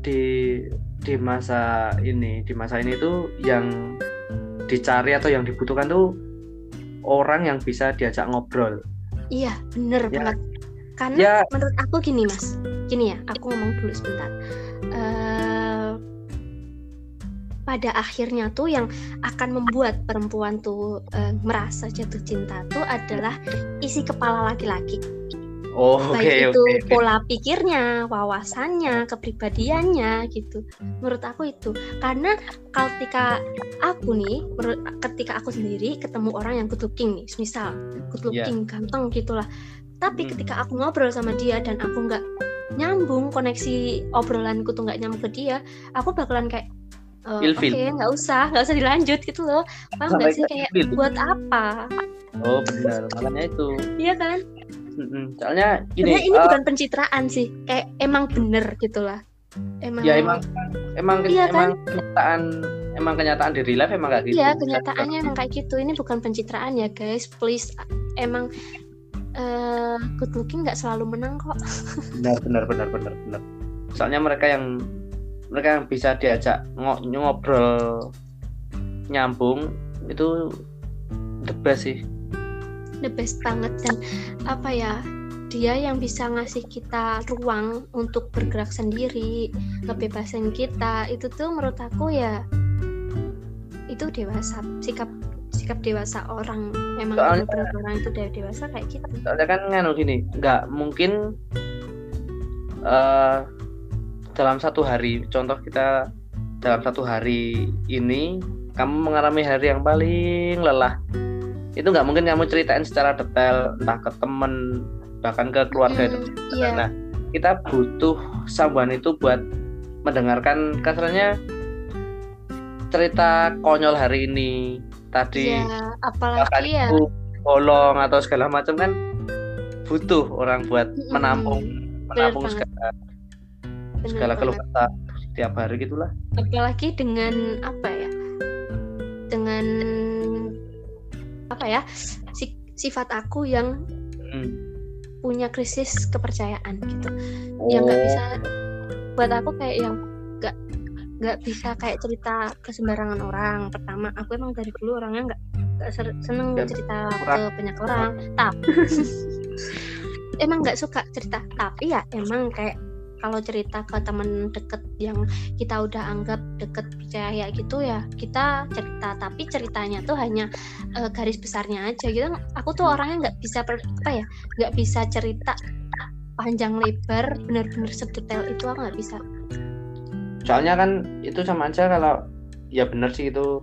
di 0.03 0.59
di 1.03 1.15
masa 1.15 1.91
ini 2.03 2.43
di 2.43 2.55
masa 2.55 2.83
ini 2.83 2.99
tuh 2.99 3.31
yang 3.43 3.99
dicari 4.67 5.15
atau 5.15 5.31
yang 5.31 5.47
dibutuhkan 5.47 5.87
tuh 5.87 6.15
orang 7.03 7.47
yang 7.47 7.59
bisa 7.59 7.93
diajak 7.93 8.27
ngobrol. 8.27 8.81
iya 9.29 9.55
bener 9.73 10.09
Ya. 10.09 10.17
banget. 10.21 10.37
Karena 10.93 11.17
Ya. 11.19 11.35
menurut 11.49 11.77
aku 11.81 11.97
gini 12.05 12.29
mas. 12.29 12.61
Gini 12.87 13.17
ya 13.17 13.19
aku 13.27 13.49
ngomong 13.49 13.81
dulu 13.81 13.93
sebentar. 13.97 14.31
Eh, 14.93 15.91
pada 17.63 17.91
akhirnya 17.95 18.51
tuh 18.53 18.69
yang 18.69 18.91
akan 19.23 19.49
membuat 19.57 20.03
perempuan 20.05 20.59
tuh 20.61 21.01
eh, 21.15 21.33
merasa 21.41 21.89
jatuh 21.89 22.21
cinta 22.27 22.67
tuh 22.69 22.83
adalah 22.85 23.39
isi 23.81 24.03
kepala 24.03 24.53
laki-laki 24.53 24.99
oh 25.73 26.01
baik 26.13 26.53
oke. 26.53 26.53
itu 26.53 26.63
pola 26.87 27.17
pikirnya, 27.25 28.07
wawasannya, 28.07 29.09
kepribadiannya 29.09 30.29
gitu. 30.29 30.63
Menurut 31.01 31.23
aku 31.23 31.49
itu 31.49 31.71
karena 31.99 32.37
ketika 32.71 33.41
aku 33.81 34.13
nih, 34.13 34.45
ketika 35.01 35.41
aku 35.41 35.51
sendiri 35.51 35.97
ketemu 35.97 36.31
orang 36.33 36.55
yang 36.61 36.67
good 36.69 36.83
looking 36.83 37.17
nih, 37.17 37.27
misal 37.37 37.73
good 38.13 38.23
looking, 38.25 38.69
ganteng 38.69 39.09
gitulah. 39.09 39.49
Tapi 39.97 40.27
Hmm. 40.27 40.31
ketika 40.35 40.55
aku 40.61 40.77
ngobrol 40.77 41.09
sama 41.09 41.33
dia 41.35 41.59
dan 41.59 41.79
aku 41.79 42.05
nggak 42.05 42.23
nyambung 42.73 43.29
koneksi 43.29 43.77
obrolanku 44.13 44.73
tuh 44.73 44.85
nggak 44.85 44.99
nyambung 44.99 45.21
ke 45.21 45.31
dia, 45.31 45.61
aku 45.93 46.13
bakalan 46.13 46.49
kayak 46.49 46.69
"Eh, 47.23 47.31
oke 47.31 47.45
Ilfil. 47.55 47.95
nggak 47.95 48.11
usah 48.11 48.51
nggak 48.51 48.65
usah 48.67 48.75
dilanjut 48.75 49.21
gitu 49.23 49.47
loh 49.47 49.63
paham 49.95 50.19
nggak 50.19 50.35
sih 50.35 50.43
kayak 50.51 50.69
buat 50.91 51.15
apa 51.15 51.87
Oh 52.43 52.59
benar 52.67 53.07
makanya 53.15 53.47
itu. 53.47 53.67
iya 53.95 54.19
kan 54.19 54.43
Mm-mm. 54.99 55.25
Soalnya 55.41 55.85
gini. 55.93 56.13
Sebenarnya 56.13 56.29
ini 56.29 56.37
eh, 56.37 56.45
bukan 56.47 56.63
pencitraan 56.65 57.25
sih, 57.29 57.47
kayak 57.65 57.87
emang 57.99 58.25
bener 58.29 58.65
gitu 58.79 59.01
lah. 59.03 59.21
Emang 59.85 60.03
ya 60.05 60.17
emang 60.17 60.41
emang 60.97 61.17
Iya 61.29 61.53
emang 61.53 61.77
kenyataan 61.85 62.41
emang 62.97 63.15
kenyataan 63.21 63.53
di 63.53 63.61
real 63.65 63.85
life 63.85 63.93
emang 63.93 64.11
kayak 64.13 64.25
gitu. 64.29 64.37
Iya, 64.41 64.51
kenyataannya 64.57 65.17
emang 65.21 65.37
kayak 65.37 65.51
gitu. 65.53 65.75
Ini 65.77 65.93
bukan 65.93 66.19
pencitraan 66.25 66.81
ya, 66.81 66.89
guys. 66.89 67.29
Please 67.29 67.73
emang 68.17 68.49
eh 69.33 69.97
good 70.21 70.33
looking 70.37 70.65
nggak 70.65 70.77
selalu 70.77 71.17
menang 71.17 71.41
kok. 71.41 71.57
benar 72.21 72.37
benar 72.45 72.63
benar 72.69 72.87
benar 72.93 73.13
benar 73.29 73.41
soalnya 73.97 74.21
mereka 74.21 74.47
yang 74.49 74.81
mereka 75.53 75.69
yang 75.77 75.85
bisa 75.85 76.17
diajak 76.17 76.65
ngo- 76.77 77.05
ngobrol 77.05 78.09
nyambung 79.13 79.69
itu 80.09 80.49
the 81.45 81.55
best 81.61 81.85
sih 81.85 82.01
The 83.03 83.11
best 83.11 83.43
banget 83.43 83.75
dan 83.83 83.99
apa 84.47 84.71
ya? 84.71 84.95
Dia 85.51 85.77
yang 85.77 86.01
bisa 86.01 86.31
ngasih 86.31 86.65
kita 86.65 87.21
ruang 87.29 87.85
untuk 87.93 88.33
bergerak 88.33 88.73
sendiri, 88.73 89.53
ngebebasin 89.85 90.49
kita. 90.49 91.11
Itu 91.13 91.29
tuh 91.29 91.53
menurut 91.53 91.77
aku 91.77 92.09
ya 92.09 92.41
itu 93.85 94.09
dewasa, 94.09 94.65
sikap 94.81 95.11
sikap 95.53 95.85
dewasa 95.85 96.25
orang. 96.33 96.73
Emang 96.97 97.21
Soalnya- 97.21 97.77
orang 97.77 98.01
itu 98.01 98.09
udah 98.09 98.29
dewasa 98.33 98.65
kayak 98.73 98.87
gitu. 98.89 99.05
soalnya 99.21 99.45
kan 99.45 99.61
nganu 99.69 99.93
gini 99.93 100.25
nggak 100.33 100.73
mungkin 100.73 101.37
eh 102.83 103.39
dalam 104.33 104.57
satu 104.57 104.81
hari 104.81 105.29
contoh 105.29 105.61
kita 105.61 106.09
dalam 106.59 106.81
satu 106.81 107.05
hari 107.05 107.69
ini 107.87 108.41
kamu 108.73 108.97
mengalami 109.13 109.45
hari 109.45 109.69
yang 109.69 109.85
paling 109.85 110.57
lelah 110.59 110.97
itu 111.73 111.89
nggak 111.89 112.05
mungkin 112.05 112.29
kamu 112.29 112.45
ceritain 112.49 112.85
secara 112.85 113.17
detail 113.17 113.77
entah 113.81 113.99
ke 114.01 114.11
temen 114.21 114.85
bahkan 115.25 115.49
ke 115.49 115.65
keluarga 115.73 116.11
itu. 116.11 116.19
Hmm, 116.19 116.57
iya. 116.59 116.69
Nah, 116.75 116.89
kita 117.33 117.51
butuh 117.71 118.19
someone 118.45 118.93
itu 118.93 119.17
buat 119.17 119.41
mendengarkan 120.05 120.83
kasarnya 120.83 121.39
cerita 122.93 123.57
konyol 123.65 123.97
hari 123.97 124.29
ini. 124.29 124.83
Tadi 125.13 125.45
Ya, 125.61 125.93
bahkan 126.01 126.01
apalagi 126.01 126.73
ya. 126.73 126.89
itu 126.89 127.05
bolong 127.45 127.97
atau 128.01 128.19
segala 128.25 128.49
macam 128.49 128.75
kan 128.81 128.91
butuh 129.85 130.25
orang 130.33 130.65
buat 130.73 130.89
menampung 131.13 131.61
menampung 132.09 132.49
banget. 132.49 132.65
segala 132.65 132.89
bener 134.01 134.09
segala 134.09 134.33
keluh 134.41 134.57
kesah 134.57 134.89
tiap 135.37 135.53
hari 135.57 135.77
gitulah. 135.81 136.11
Apalagi 136.37 136.97
dengan 136.97 137.61
apa 137.61 137.89
ya? 137.93 138.11
Dengan 139.29 139.65
apa 141.53 141.65
ya 141.65 141.81
si- 142.33 142.57
sifat 142.75 143.09
aku 143.09 143.45
yang 143.45 143.85
Hmm. 144.29 144.49
punya 145.21 145.47
krisis 145.47 146.09
kepercayaan 146.09 146.81
gitu. 146.83 147.09
Yang 147.69 147.83
nggak 147.85 147.95
Oh, 147.95 148.03
bisa. 148.03 148.23
Buat 149.13 149.31
aku 149.35 149.51
kayak 149.55 149.77
yang 149.79 149.95
nggak 150.39 150.57
nggak 151.21 151.37
bisa 151.41 151.69
kayak 151.77 152.01
cerita 152.01 152.35
ke 152.59 152.71
sembarangan 152.71 153.21
orang. 153.21 153.61
Pertama 153.69 154.11
aku 154.13 154.35
emang 154.35 154.51
dari 154.51 154.73
dulu 154.73 154.97
orangnya 154.97 155.23
nggak 155.29 155.41
nggak 155.79 155.91
seneng 156.21 156.49
Dan 156.55 156.67
cerita 156.67 156.97
ke 157.07 157.17
kurang- 157.21 157.55
banyak 157.55 157.77
orang. 157.79 158.11
Tapi 158.35 158.67
emang 160.45 160.59
nggak 160.61 160.75
suka 160.75 161.05
cerita. 161.11 161.39
Tapi 161.53 161.85
ya 161.89 162.03
emang 162.11 162.49
kayak 162.49 162.75
kalau 163.23 163.39
cerita 163.39 163.87
ke 163.87 164.03
temen 164.03 164.51
deket 164.51 164.83
yang 164.99 165.23
kita 165.57 165.87
udah 165.87 166.03
anggap 166.11 166.43
deket 166.59 166.91
percaya 166.99 167.47
gitu 167.55 167.79
ya 167.79 168.03
kita 168.19 168.67
cerita. 168.75 169.15
Tapi 169.23 169.43
ceritanya 169.47 170.03
tuh 170.03 170.19
hanya 170.19 170.51
eh, 170.99 171.09
garis 171.15 171.39
besarnya 171.39 171.87
aja 171.87 172.11
gitu. 172.11 172.35
Aku 172.59 172.75
tuh 172.75 172.91
orangnya 172.91 173.31
nggak 173.31 173.37
bisa 173.39 173.63
per- 173.63 173.81
apa 174.03 174.11
ya 174.11 174.25
nggak 174.59 174.73
bisa 174.75 175.07
cerita 175.07 175.55
panjang 176.35 176.75
lebar 176.81 177.39
bener-bener 177.47 177.93
sedetail 177.95 178.43
itu 178.51 178.67
aku 178.67 178.83
nggak 178.83 178.99
bisa. 178.99 179.17
Soalnya 180.43 180.75
kan 180.75 181.07
itu 181.23 181.47
sama 181.47 181.71
aja 181.71 181.87
kalau 181.87 182.27
ya 182.73 182.91
bener 182.91 183.15
sih 183.15 183.31
itu 183.31 183.63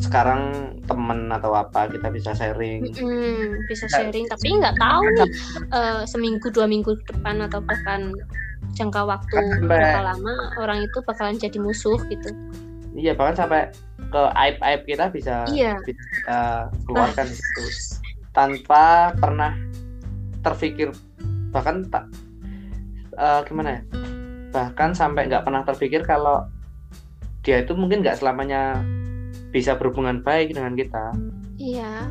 sekarang 0.00 0.72
temen 0.88 1.28
atau 1.28 1.52
apa 1.52 1.84
kita 1.92 2.08
bisa 2.08 2.32
sharing. 2.32 2.80
Mm-mm, 2.96 3.68
bisa 3.68 3.84
sharing. 3.92 4.24
Tapi 4.24 4.48
nggak 4.56 4.76
tahu 4.80 5.04
nih 5.20 5.28
eh, 5.68 6.02
seminggu 6.08 6.48
dua 6.48 6.64
minggu 6.64 6.96
depan 7.12 7.44
atau 7.44 7.60
bahkan 7.60 8.16
jangka 8.72 9.02
waktu 9.04 9.36
Sampai- 9.36 9.68
berapa 9.68 10.00
lama 10.02 10.32
orang 10.56 10.78
itu 10.82 10.98
bakalan 11.02 11.36
jadi 11.36 11.58
musuh 11.58 11.98
gitu. 12.08 12.30
Iya 12.92 13.12
bahkan 13.12 13.36
sampai 13.36 13.72
ke 14.12 14.22
aib 14.36 14.56
aib 14.60 14.80
kita 14.84 15.08
bisa 15.08 15.44
Iya. 15.48 15.80
bisa 15.82 16.68
keluarkan 16.84 17.26
itu 17.26 17.64
tanpa 18.30 19.12
pernah 19.16 19.52
terpikir 20.40 20.92
bahkan 21.50 21.84
tak 21.88 22.08
eh, 23.12 23.40
gimana 23.44 23.76
ya? 23.76 23.80
Bahkan 24.52 24.92
sampai 24.92 25.28
nggak 25.28 25.44
pernah 25.44 25.62
terpikir 25.62 26.00
kalau 26.02 26.44
dia 27.40 27.60
itu 27.60 27.72
mungkin 27.72 28.00
nggak 28.00 28.20
selamanya 28.20 28.80
bisa 29.50 29.76
berhubungan 29.76 30.20
baik 30.20 30.52
dengan 30.52 30.72
kita. 30.72 31.12
Iya 31.56 32.08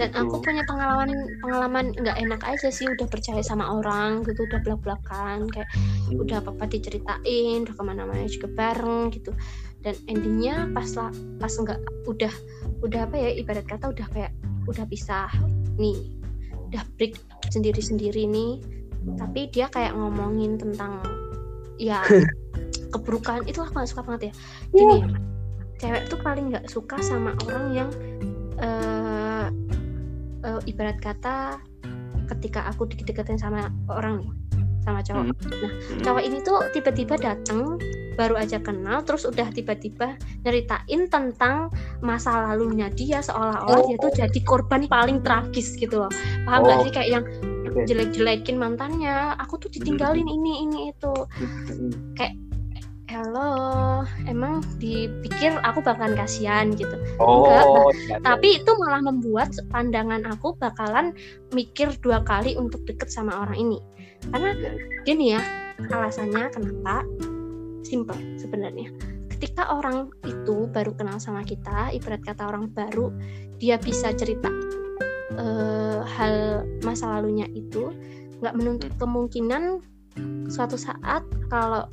dan 0.00 0.08
Gitu. 0.08 0.24
aku 0.24 0.34
punya 0.40 0.64
pengalaman 0.64 1.10
pengalaman 1.44 1.92
nggak 1.92 2.16
enak 2.16 2.40
aja 2.48 2.72
sih 2.72 2.88
udah 2.88 3.04
percaya 3.04 3.44
sama 3.44 3.68
orang 3.76 4.24
gitu 4.24 4.48
udah 4.48 4.60
belak 4.64 4.80
belakan 4.80 5.52
kayak 5.52 5.68
udah 6.16 6.40
apa 6.40 6.50
apa 6.56 6.64
diceritain 6.68 7.68
udah 7.68 7.74
ke 7.76 7.82
mana-mana 7.84 8.24
juga 8.24 8.48
bareng 8.52 9.12
gitu. 9.12 9.36
Dan 9.82 9.98
endingnya 10.08 10.70
pas 10.72 10.88
lah 10.96 11.12
pas 11.36 11.52
nggak 11.52 11.80
udah 12.08 12.32
udah 12.80 13.00
apa 13.04 13.16
ya 13.18 13.30
ibarat 13.36 13.66
kata 13.68 13.92
udah 13.92 14.06
kayak 14.14 14.32
udah 14.64 14.84
pisah 14.88 15.28
nih 15.76 15.98
udah 16.72 16.82
break 16.96 17.20
sendiri-sendiri 17.52 18.24
nih. 18.24 18.64
Tapi 19.18 19.50
dia 19.52 19.68
kayak 19.68 19.92
ngomongin 19.92 20.56
tentang 20.56 21.04
ya 21.76 22.00
keburukan 22.92 23.44
itu 23.48 23.60
aku 23.60 23.82
gak 23.82 23.90
suka 23.90 24.02
banget 24.06 24.30
ya. 24.30 24.32
Gini 24.72 24.96
ya 25.04 25.08
cewek 25.82 26.06
tuh 26.06 26.18
paling 26.22 26.54
nggak 26.54 26.70
suka 26.70 26.94
sama 27.02 27.34
orang 27.42 27.74
yang 27.74 27.90
eh 28.60 29.46
eh, 30.42 30.60
ibarat 30.66 30.98
kata 30.98 31.62
ketika 32.36 32.66
aku 32.68 32.88
deket-deketin 32.88 33.38
sama 33.38 33.70
orang 33.88 34.20
nih 34.24 34.32
sama 34.82 34.98
cowok. 34.98 35.24
Nah 35.62 35.72
cowok 36.02 36.22
ini 36.26 36.38
tuh 36.42 36.58
tiba-tiba 36.74 37.14
datang 37.14 37.78
baru 38.12 38.36
aja 38.36 38.60
kenal 38.60 39.00
terus 39.06 39.24
udah 39.24 39.48
tiba-tiba 39.54 40.20
nyeritain 40.44 41.08
tentang 41.08 41.72
masa 42.04 42.44
lalunya 42.50 42.92
dia 42.92 43.24
seolah-olah 43.24 43.88
dia 43.88 43.96
tuh 43.96 44.12
jadi 44.12 44.38
korban 44.44 44.84
paling 44.90 45.22
tragis 45.24 45.78
gitu 45.78 46.04
loh. 46.04 46.12
Paham 46.44 46.66
Oh. 46.66 46.82
sih? 46.84 46.92
Kayak 46.92 47.08
yang 47.08 47.24
jelek-jelekin 47.72 48.60
mantannya 48.60 49.32
aku 49.40 49.56
tuh 49.56 49.70
ditinggalin 49.72 50.28
ini 50.28 50.68
ini 50.68 50.78
itu 50.92 51.12
halo 53.22 54.02
emang 54.26 54.66
dipikir 54.82 55.54
aku 55.62 55.78
bakalan 55.78 56.18
kasihan 56.18 56.74
gitu. 56.74 56.90
Enggak, 57.22 57.62
oh 57.70 57.86
iya, 57.94 57.94
iya. 58.10 58.16
tapi 58.18 58.58
itu 58.58 58.70
malah 58.82 58.98
membuat 58.98 59.54
pandangan 59.70 60.26
aku 60.26 60.58
bakalan 60.58 61.14
mikir 61.54 61.94
dua 62.02 62.26
kali 62.26 62.58
untuk 62.58 62.82
deket 62.82 63.14
sama 63.14 63.46
orang 63.46 63.62
ini. 63.62 63.78
Karena 64.26 64.58
gini 65.06 65.38
ya 65.38 65.42
alasannya 65.78 66.50
kenapa? 66.50 67.06
Simple 67.86 68.18
sebenarnya. 68.42 68.90
Ketika 69.30 69.70
orang 69.70 70.10
itu 70.26 70.66
baru 70.74 70.90
kenal 70.98 71.22
sama 71.22 71.46
kita 71.46 71.94
ibarat 71.94 72.26
kata 72.26 72.42
orang 72.50 72.74
baru 72.74 73.14
dia 73.62 73.78
bisa 73.78 74.10
cerita 74.18 74.50
eh, 75.38 76.00
hal 76.02 76.66
masa 76.82 77.06
lalunya 77.06 77.46
itu 77.54 77.86
nggak 78.42 78.54
menuntut 78.58 78.90
kemungkinan 78.98 79.78
suatu 80.50 80.74
saat 80.74 81.22
kalau 81.46 81.86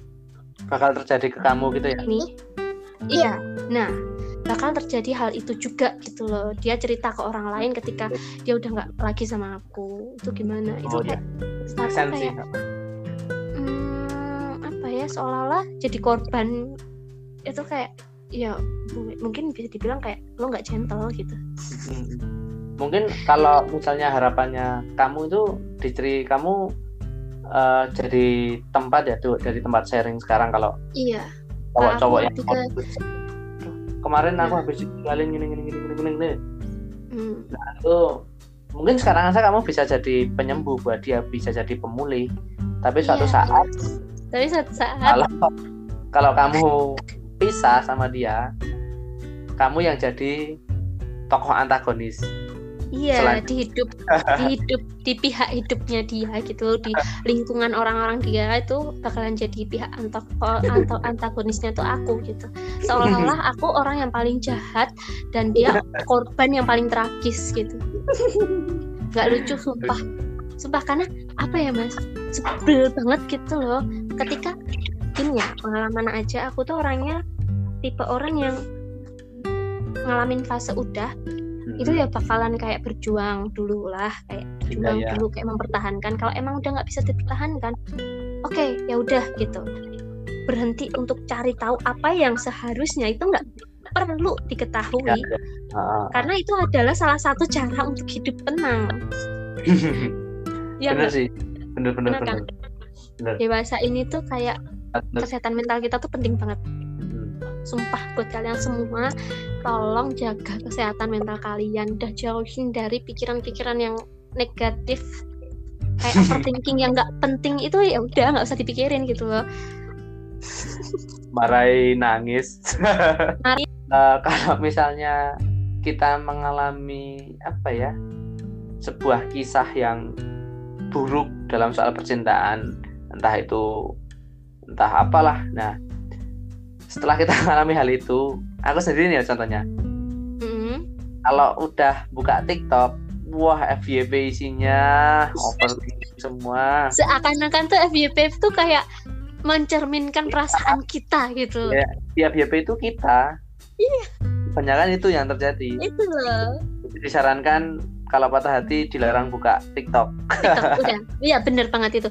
bakal 0.68 0.92
terjadi 0.98 1.28
ke 1.32 1.39
kamu 1.39 1.66
gitu 1.80 1.88
ya? 1.94 2.00
Ini. 2.04 2.22
Iya. 3.08 3.34
Nah 3.72 3.89
bakal 4.44 4.74
terjadi 4.74 5.12
hal 5.13 5.30
itu 5.32 5.54
juga 5.56 5.96
gitu 6.01 6.25
loh. 6.25 6.51
Dia 6.58 6.75
cerita 6.75 7.14
ke 7.14 7.22
orang 7.22 7.53
lain 7.53 7.72
ketika 7.72 8.10
dia 8.44 8.57
udah 8.57 8.70
nggak 8.75 8.90
lagi 9.00 9.24
sama 9.24 9.62
aku. 9.62 10.18
Itu 10.20 10.33
gimana? 10.33 10.75
Itu 10.81 11.00
Oh, 11.00 11.03
iya. 11.05 11.22
kayak 11.77 12.12
kayak 12.12 12.36
hmm, 13.55 14.53
apa 14.66 14.88
ya? 14.90 15.05
Seolah-olah 15.07 15.64
jadi 15.79 15.98
korban. 16.01 16.75
Itu 17.46 17.62
kayak 17.64 17.94
ya 18.29 18.53
mu- 18.94 19.18
mungkin 19.22 19.50
bisa 19.53 19.70
dibilang 19.70 19.98
kayak 20.01 20.22
lo 20.38 20.50
nggak 20.50 20.66
gentle 20.66 21.10
gitu. 21.14 21.36
Mm. 21.90 22.22
mungkin 22.79 23.12
kalau 23.27 23.68
misalnya 23.68 24.07
harapannya 24.07 24.88
kamu 24.96 25.27
itu 25.27 25.42
diceri 25.83 26.24
kamu 26.24 26.72
eh, 27.50 27.83
jadi 27.94 28.27
tempat 28.72 29.01
ya 29.09 29.16
tuh 29.18 29.35
dari 29.42 29.59
tempat 29.59 29.83
sharing 29.90 30.18
sekarang 30.22 30.53
kalau 30.53 30.77
iya. 30.94 31.25
cowok-cowok 31.74 32.20
yang 32.25 32.33
Aduh, 32.33 32.85
kemarin 34.00 34.40
aku 34.40 34.53
habis 34.64 34.77
ditinggalin 34.81 35.27
gini 35.33 35.46
gini 35.50 35.62
gini 35.68 35.77
gini 35.77 35.94
gini, 35.94 36.09
gini. 36.16 36.31
hmm, 37.09 37.35
itu 37.81 37.98
mungkin 38.74 38.96
sekarang 39.01 39.33
aja 39.33 39.42
kamu 39.42 39.66
bisa 39.66 39.81
jadi 39.83 40.29
penyembuh 40.38 40.77
buat 40.85 41.01
dia 41.01 41.25
bisa 41.25 41.50
jadi 41.50 41.74
pemulih. 41.77 42.29
Tapi 42.79 43.03
suatu 43.03 43.27
Iya. 43.27 43.33
saat 43.44 43.68
tapi 44.29 44.46
suatu 44.46 44.72
saat 44.72 44.98
kalau 45.01 45.27
kalau 46.14 46.31
kamu 46.38 46.64
pisah 47.42 47.81
sama 47.81 48.05
dia 48.07 48.53
kamu 49.57 49.90
yang 49.90 49.98
jadi 49.98 50.55
tokoh 51.27 51.53
antagonis 51.53 52.22
Iya, 52.90 53.18
Selain- 53.22 53.46
di 53.46 53.54
hidup 53.66 53.90
di 54.38 54.46
hidup 54.58 54.82
di 55.06 55.14
pihak 55.14 55.50
hidupnya 55.54 56.02
dia 56.02 56.32
gitu, 56.42 56.74
di 56.82 56.90
lingkungan 57.30 57.78
orang-orang 57.78 58.18
dia 58.18 58.58
itu 58.58 58.98
bakalan 59.06 59.38
jadi 59.38 59.62
pihak 59.70 59.92
anto, 59.94 60.25
anto 60.42 60.98
antagonisnya 61.06 61.70
tuh 61.70 61.86
aku 61.86 62.18
gitu. 62.25 62.50
Seolah-olah 62.82 63.38
aku 63.54 63.70
orang 63.70 64.02
yang 64.02 64.12
paling 64.12 64.42
jahat 64.42 64.90
dan 65.30 65.54
dia 65.54 65.86
korban 66.10 66.50
yang 66.50 66.66
paling 66.66 66.90
tragis 66.90 67.54
gitu. 67.54 67.78
Gak 69.14 69.38
lucu 69.38 69.54
sumpah. 69.54 70.00
Sumpah 70.58 70.82
karena 70.82 71.06
apa 71.38 71.56
ya 71.62 71.70
Mas? 71.70 71.94
Sebel 72.34 72.90
banget 72.90 73.22
gitu 73.38 73.62
loh. 73.62 73.86
Ketika 74.18 74.58
gini 75.14 75.38
ya, 75.38 75.48
pengalaman 75.62 76.10
aja 76.10 76.50
aku 76.50 76.66
tuh 76.66 76.82
orangnya 76.82 77.22
tipe 77.86 78.02
orang 78.02 78.34
yang 78.36 78.56
ngalamin 80.06 80.42
fase 80.42 80.74
udah 80.74 81.14
itu 81.79 81.92
ya 81.94 82.05
bakalan 82.05 82.53
kayak 82.53 82.83
berjuang 82.83 83.50
dulu 83.51 83.87
lah 83.87 84.11
kayak 84.27 84.44
berjuang 84.61 84.98
Iya, 84.98 85.05
iya. 85.05 85.11
dulu 85.15 85.25
kayak 85.31 85.48
mempertahankan 85.48 86.13
kalau 86.15 86.33
emang 86.33 86.59
udah 86.59 86.70
nggak 86.75 86.87
bisa 86.87 87.00
dipertahankan 87.01 87.74
oke 88.44 88.65
ya 88.85 88.96
udah 88.96 89.24
gitu 89.35 89.63
berhenti 90.44 90.92
untuk 90.94 91.24
cari 91.25 91.55
tahu 91.55 91.79
apa 91.83 92.09
yang 92.11 92.35
seharusnya 92.35 93.09
itu 93.09 93.24
nggak 93.24 93.46
perlu 93.89 94.37
diketahui 94.46 95.01
Ya, 95.01 95.15
ya. 95.15 95.39
Ah, 95.72 96.05
karena 96.11 96.33
itu 96.35 96.53
adalah 96.53 96.94
salah 96.94 97.18
satu 97.18 97.46
cara 97.46 97.85
untuk 97.85 98.05
hidup 98.05 98.37
tenang 98.44 98.89
ya 100.83 100.94
nggak? 100.94 101.09
sih 101.09 101.27
bener 101.74 101.94
bener 101.94 102.11
Bener 102.11 102.22
kan? 102.22 102.37
bener 103.18 103.35
dewasa 103.37 103.79
ini 103.79 104.03
tuh 104.03 104.22
kayak 104.25 104.59
Bener. 104.89 105.22
kesehatan 105.22 105.53
mental 105.53 105.79
kita 105.79 105.96
tuh 105.98 106.09
penting 106.09 106.35
banget 106.35 106.59
Hmm. 107.00 107.39
sumpah 107.63 108.01
buat 108.13 108.27
kalian 108.27 108.55
semua 108.55 109.09
tolong 109.61 110.15
jaga 110.15 110.59
kesehatan 110.63 111.11
mental 111.11 111.37
kalian. 111.39 112.00
Udah 112.00 112.11
jauhin 112.15 112.72
dari 112.72 113.03
pikiran-pikiran 113.03 113.77
yang 113.79 113.95
negatif. 114.35 115.03
Kayak 116.00 116.15
overthinking 116.27 116.79
yang 116.79 116.91
nggak 116.95 117.11
penting 117.19 117.59
itu 117.59 117.77
ya 117.83 118.00
udah 118.00 118.35
nggak 118.35 118.45
usah 118.48 118.59
dipikirin 118.59 119.07
gitu 119.07 119.27
loh. 119.27 119.43
Marahi 121.35 121.95
nangis. 121.95 122.59
Eh, 123.89 124.17
kalau 124.22 124.61
misalnya 124.61 125.33
kita 125.81 126.22
mengalami 126.22 127.33
apa 127.41 127.74
ya 127.74 127.91
sebuah 128.85 129.33
kisah 129.33 129.65
yang 129.74 130.13
buruk 130.93 131.25
dalam 131.50 131.74
soal 131.74 131.89
percintaan 131.98 132.77
entah 133.09 133.33
itu 133.41 133.89
entah 134.69 135.09
apalah. 135.09 135.41
Nah 135.57 135.74
setelah 136.85 137.17
kita 137.17 137.33
mengalami 137.41 137.74
hal 137.74 137.89
itu 137.89 138.37
aku 138.63 138.79
sendiri 138.83 139.11
nih 139.11 139.17
ya 139.22 139.25
contohnya. 139.27 139.61
Mm, 140.39 140.87
kalau 141.24 141.55
udah 141.59 142.07
buka 142.15 142.43
TikTok 142.48 142.95
wah 143.29 143.61
FYP 143.81 144.33
isinya 144.33 144.81
overthinking 145.33 146.17
semua. 146.17 146.89
Seakan-akan 146.89 147.69
tuh 147.69 147.79
FYP 147.93 148.33
tuh 148.41 148.51
kayak 148.53 148.83
mencerminkan 149.45 150.27
perasaan 150.27 150.83
kita 150.83 151.31
gitu. 151.37 151.72
Ya. 151.72 151.87
di 152.15 152.22
FYP 152.25 152.67
itu 152.67 152.74
kita. 152.75 153.39
Iya. 153.79 154.03
kebanyakan 154.51 154.91
itu 154.91 155.07
yang 155.13 155.29
terjadi. 155.29 155.69
Itu 155.79 156.03
loh. 156.03 156.59
Disarankan 157.00 157.79
kalau 158.09 158.27
patah 158.27 158.59
hati 158.59 158.89
dilarang 158.89 159.29
buka 159.29 159.61
TikTok. 159.77 160.11
TikTok 160.27 160.65
udah 160.83 161.00
iya 161.24 161.37
bener 161.39 161.72
banget 161.72 162.03
itu. 162.03 162.09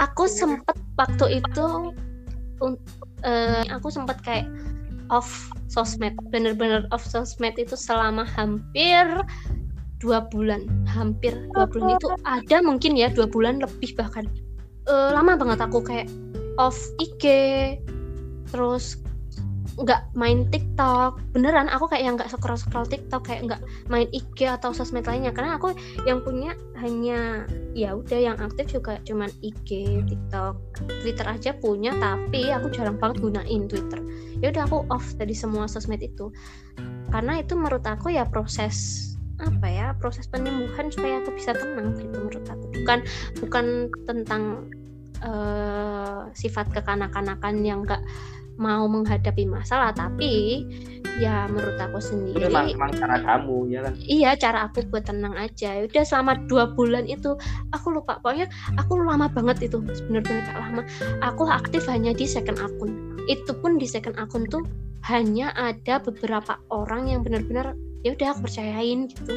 Aku 0.00 0.26
sempet 0.26 0.74
waktu 0.96 1.38
itu 1.44 1.66
eh, 3.22 3.62
aku 3.70 3.92
sempet 3.92 4.18
kayak 4.24 4.48
off 5.12 5.52
sosmed. 5.70 6.14
Bener-bener 6.34 6.86
off 6.90 7.04
sosmed 7.04 7.56
itu 7.56 7.74
selama 7.78 8.26
hampir 8.26 9.06
dua 10.02 10.26
bulan. 10.28 10.66
Hampir 10.90 11.34
dua 11.54 11.66
bulan. 11.70 11.96
Itu 11.96 12.08
ada 12.26 12.56
mungkin 12.62 12.98
ya 12.98 13.08
dua 13.12 13.26
bulan 13.30 13.62
lebih 13.62 13.94
bahkan. 13.96 14.26
Eh, 14.86 15.10
lama 15.10 15.34
banget 15.34 15.58
aku 15.62 15.82
kayak 15.82 16.06
off 16.62 16.78
IG 17.02 17.24
terus 18.50 19.02
nggak 19.76 20.16
main 20.16 20.48
TikTok. 20.48 21.20
Beneran 21.36 21.68
aku 21.68 21.92
kayak 21.92 22.04
yang 22.04 22.14
nggak 22.16 22.32
scroll 22.32 22.56
scroll 22.56 22.88
TikTok 22.88 23.28
kayak 23.28 23.44
nggak 23.48 23.60
main 23.92 24.08
IG 24.08 24.48
atau 24.48 24.72
sosmed 24.72 25.04
lainnya. 25.04 25.32
Karena 25.36 25.60
aku 25.60 25.76
yang 26.08 26.24
punya 26.24 26.56
hanya 26.80 27.44
ya 27.76 27.92
udah 27.92 28.16
yang 28.16 28.36
aktif 28.40 28.80
juga 28.80 28.96
cuman 29.04 29.28
IG 29.44 30.00
TikTok. 30.08 30.56
Twitter 31.04 31.26
aja 31.28 31.52
punya 31.56 31.92
tapi 32.00 32.48
aku 32.48 32.72
jarang 32.72 32.96
banget 32.96 33.20
gunain 33.20 33.68
Twitter. 33.68 34.00
Ya 34.40 34.48
udah 34.52 34.64
aku 34.64 34.78
off 34.88 35.12
dari 35.20 35.36
semua 35.36 35.68
sosmed 35.68 36.00
itu. 36.00 36.32
Karena 37.12 37.40
itu 37.40 37.52
menurut 37.54 37.84
aku 37.84 38.12
ya 38.12 38.24
proses 38.24 39.04
apa 39.36 39.68
ya 39.68 39.92
proses 40.00 40.24
penyembuhan 40.32 40.88
supaya 40.88 41.20
aku 41.20 41.36
bisa 41.36 41.52
tenang 41.52 41.92
gitu 42.00 42.16
menurut 42.16 42.46
aku. 42.48 42.64
Bukan 42.80 42.98
bukan 43.44 43.66
tentang 44.08 44.72
uh, 45.20 46.28
sifat 46.32 46.72
kekanak-kanakan 46.72 47.60
yang 47.60 47.84
enggak 47.84 48.02
mau 48.56 48.88
menghadapi 48.88 49.44
masalah 49.44 49.92
tapi 49.92 50.64
ya 51.16 51.48
menurut 51.48 51.80
aku 51.80 51.98
sendiri 52.00 52.48
memang, 52.48 52.72
memang 52.76 52.90
cara 52.92 53.16
kamu 53.24 53.56
ya 53.72 53.80
kan? 53.88 53.94
iya 54.04 54.30
cara 54.36 54.68
aku 54.68 54.84
buat 54.92 55.08
tenang 55.08 55.32
aja. 55.36 55.84
Udah 55.88 56.04
selama 56.04 56.36
dua 56.48 56.72
bulan 56.76 57.08
itu 57.08 57.36
aku 57.72 57.96
lupa. 57.96 58.20
Pokoknya 58.20 58.48
aku 58.76 59.00
lama 59.00 59.28
banget 59.32 59.72
itu 59.72 59.80
benar-benar 59.80 60.44
gak 60.44 60.58
lama. 60.60 60.82
Aku 61.24 61.48
aktif 61.48 61.88
hanya 61.88 62.12
di 62.12 62.28
second 62.28 62.60
akun. 62.60 63.16
Itu 63.28 63.56
pun 63.56 63.80
di 63.80 63.88
second 63.88 64.16
akun 64.20 64.44
tuh 64.48 64.64
hanya 65.08 65.54
ada 65.56 66.02
beberapa 66.02 66.60
orang 66.68 67.08
yang 67.08 67.20
benar-benar 67.24 67.72
ya 68.04 68.12
udah 68.12 68.36
aku 68.36 68.50
percayain 68.50 69.08
gitu. 69.08 69.34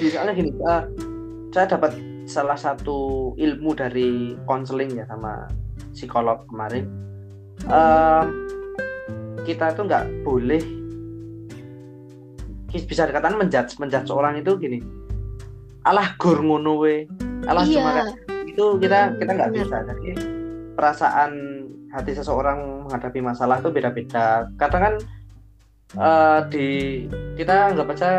Soalnya 0.00 0.32
gini 0.32 0.50
uh, 0.64 0.88
saya 1.52 1.76
dapat 1.76 1.92
salah 2.24 2.56
satu 2.56 3.32
ilmu 3.36 3.74
dari 3.74 4.38
konseling 4.46 4.94
ya 4.96 5.04
sama 5.10 5.50
psikolog 5.92 6.46
kemarin 6.46 7.09
um, 7.68 8.26
kita 9.44 9.74
itu 9.74 9.82
nggak 9.84 10.04
boleh 10.22 10.62
bisa 12.70 13.02
dikatakan 13.02 13.34
menjudge 13.34 13.82
menjudge 13.82 14.10
orang 14.14 14.38
itu 14.38 14.54
gini. 14.54 14.78
Alah 15.82 16.14
gur 16.22 16.38
ngono 16.38 16.78
we. 16.78 17.10
Alah 17.50 17.66
iya. 17.66 17.82
cuma 17.82 17.92
itu 18.46 18.64
kita 18.78 19.18
kita 19.18 19.30
nggak 19.34 19.52
bisa. 19.58 19.76
Jadi 19.90 20.10
perasaan 20.78 21.32
hati 21.90 22.14
seseorang 22.14 22.86
menghadapi 22.86 23.18
masalah 23.18 23.58
itu 23.58 23.74
beda-beda. 23.74 24.46
Katakan 24.54 25.02
uh, 25.98 26.46
di 26.46 27.02
kita 27.34 27.74
nggak 27.74 27.88
baca 27.90 28.10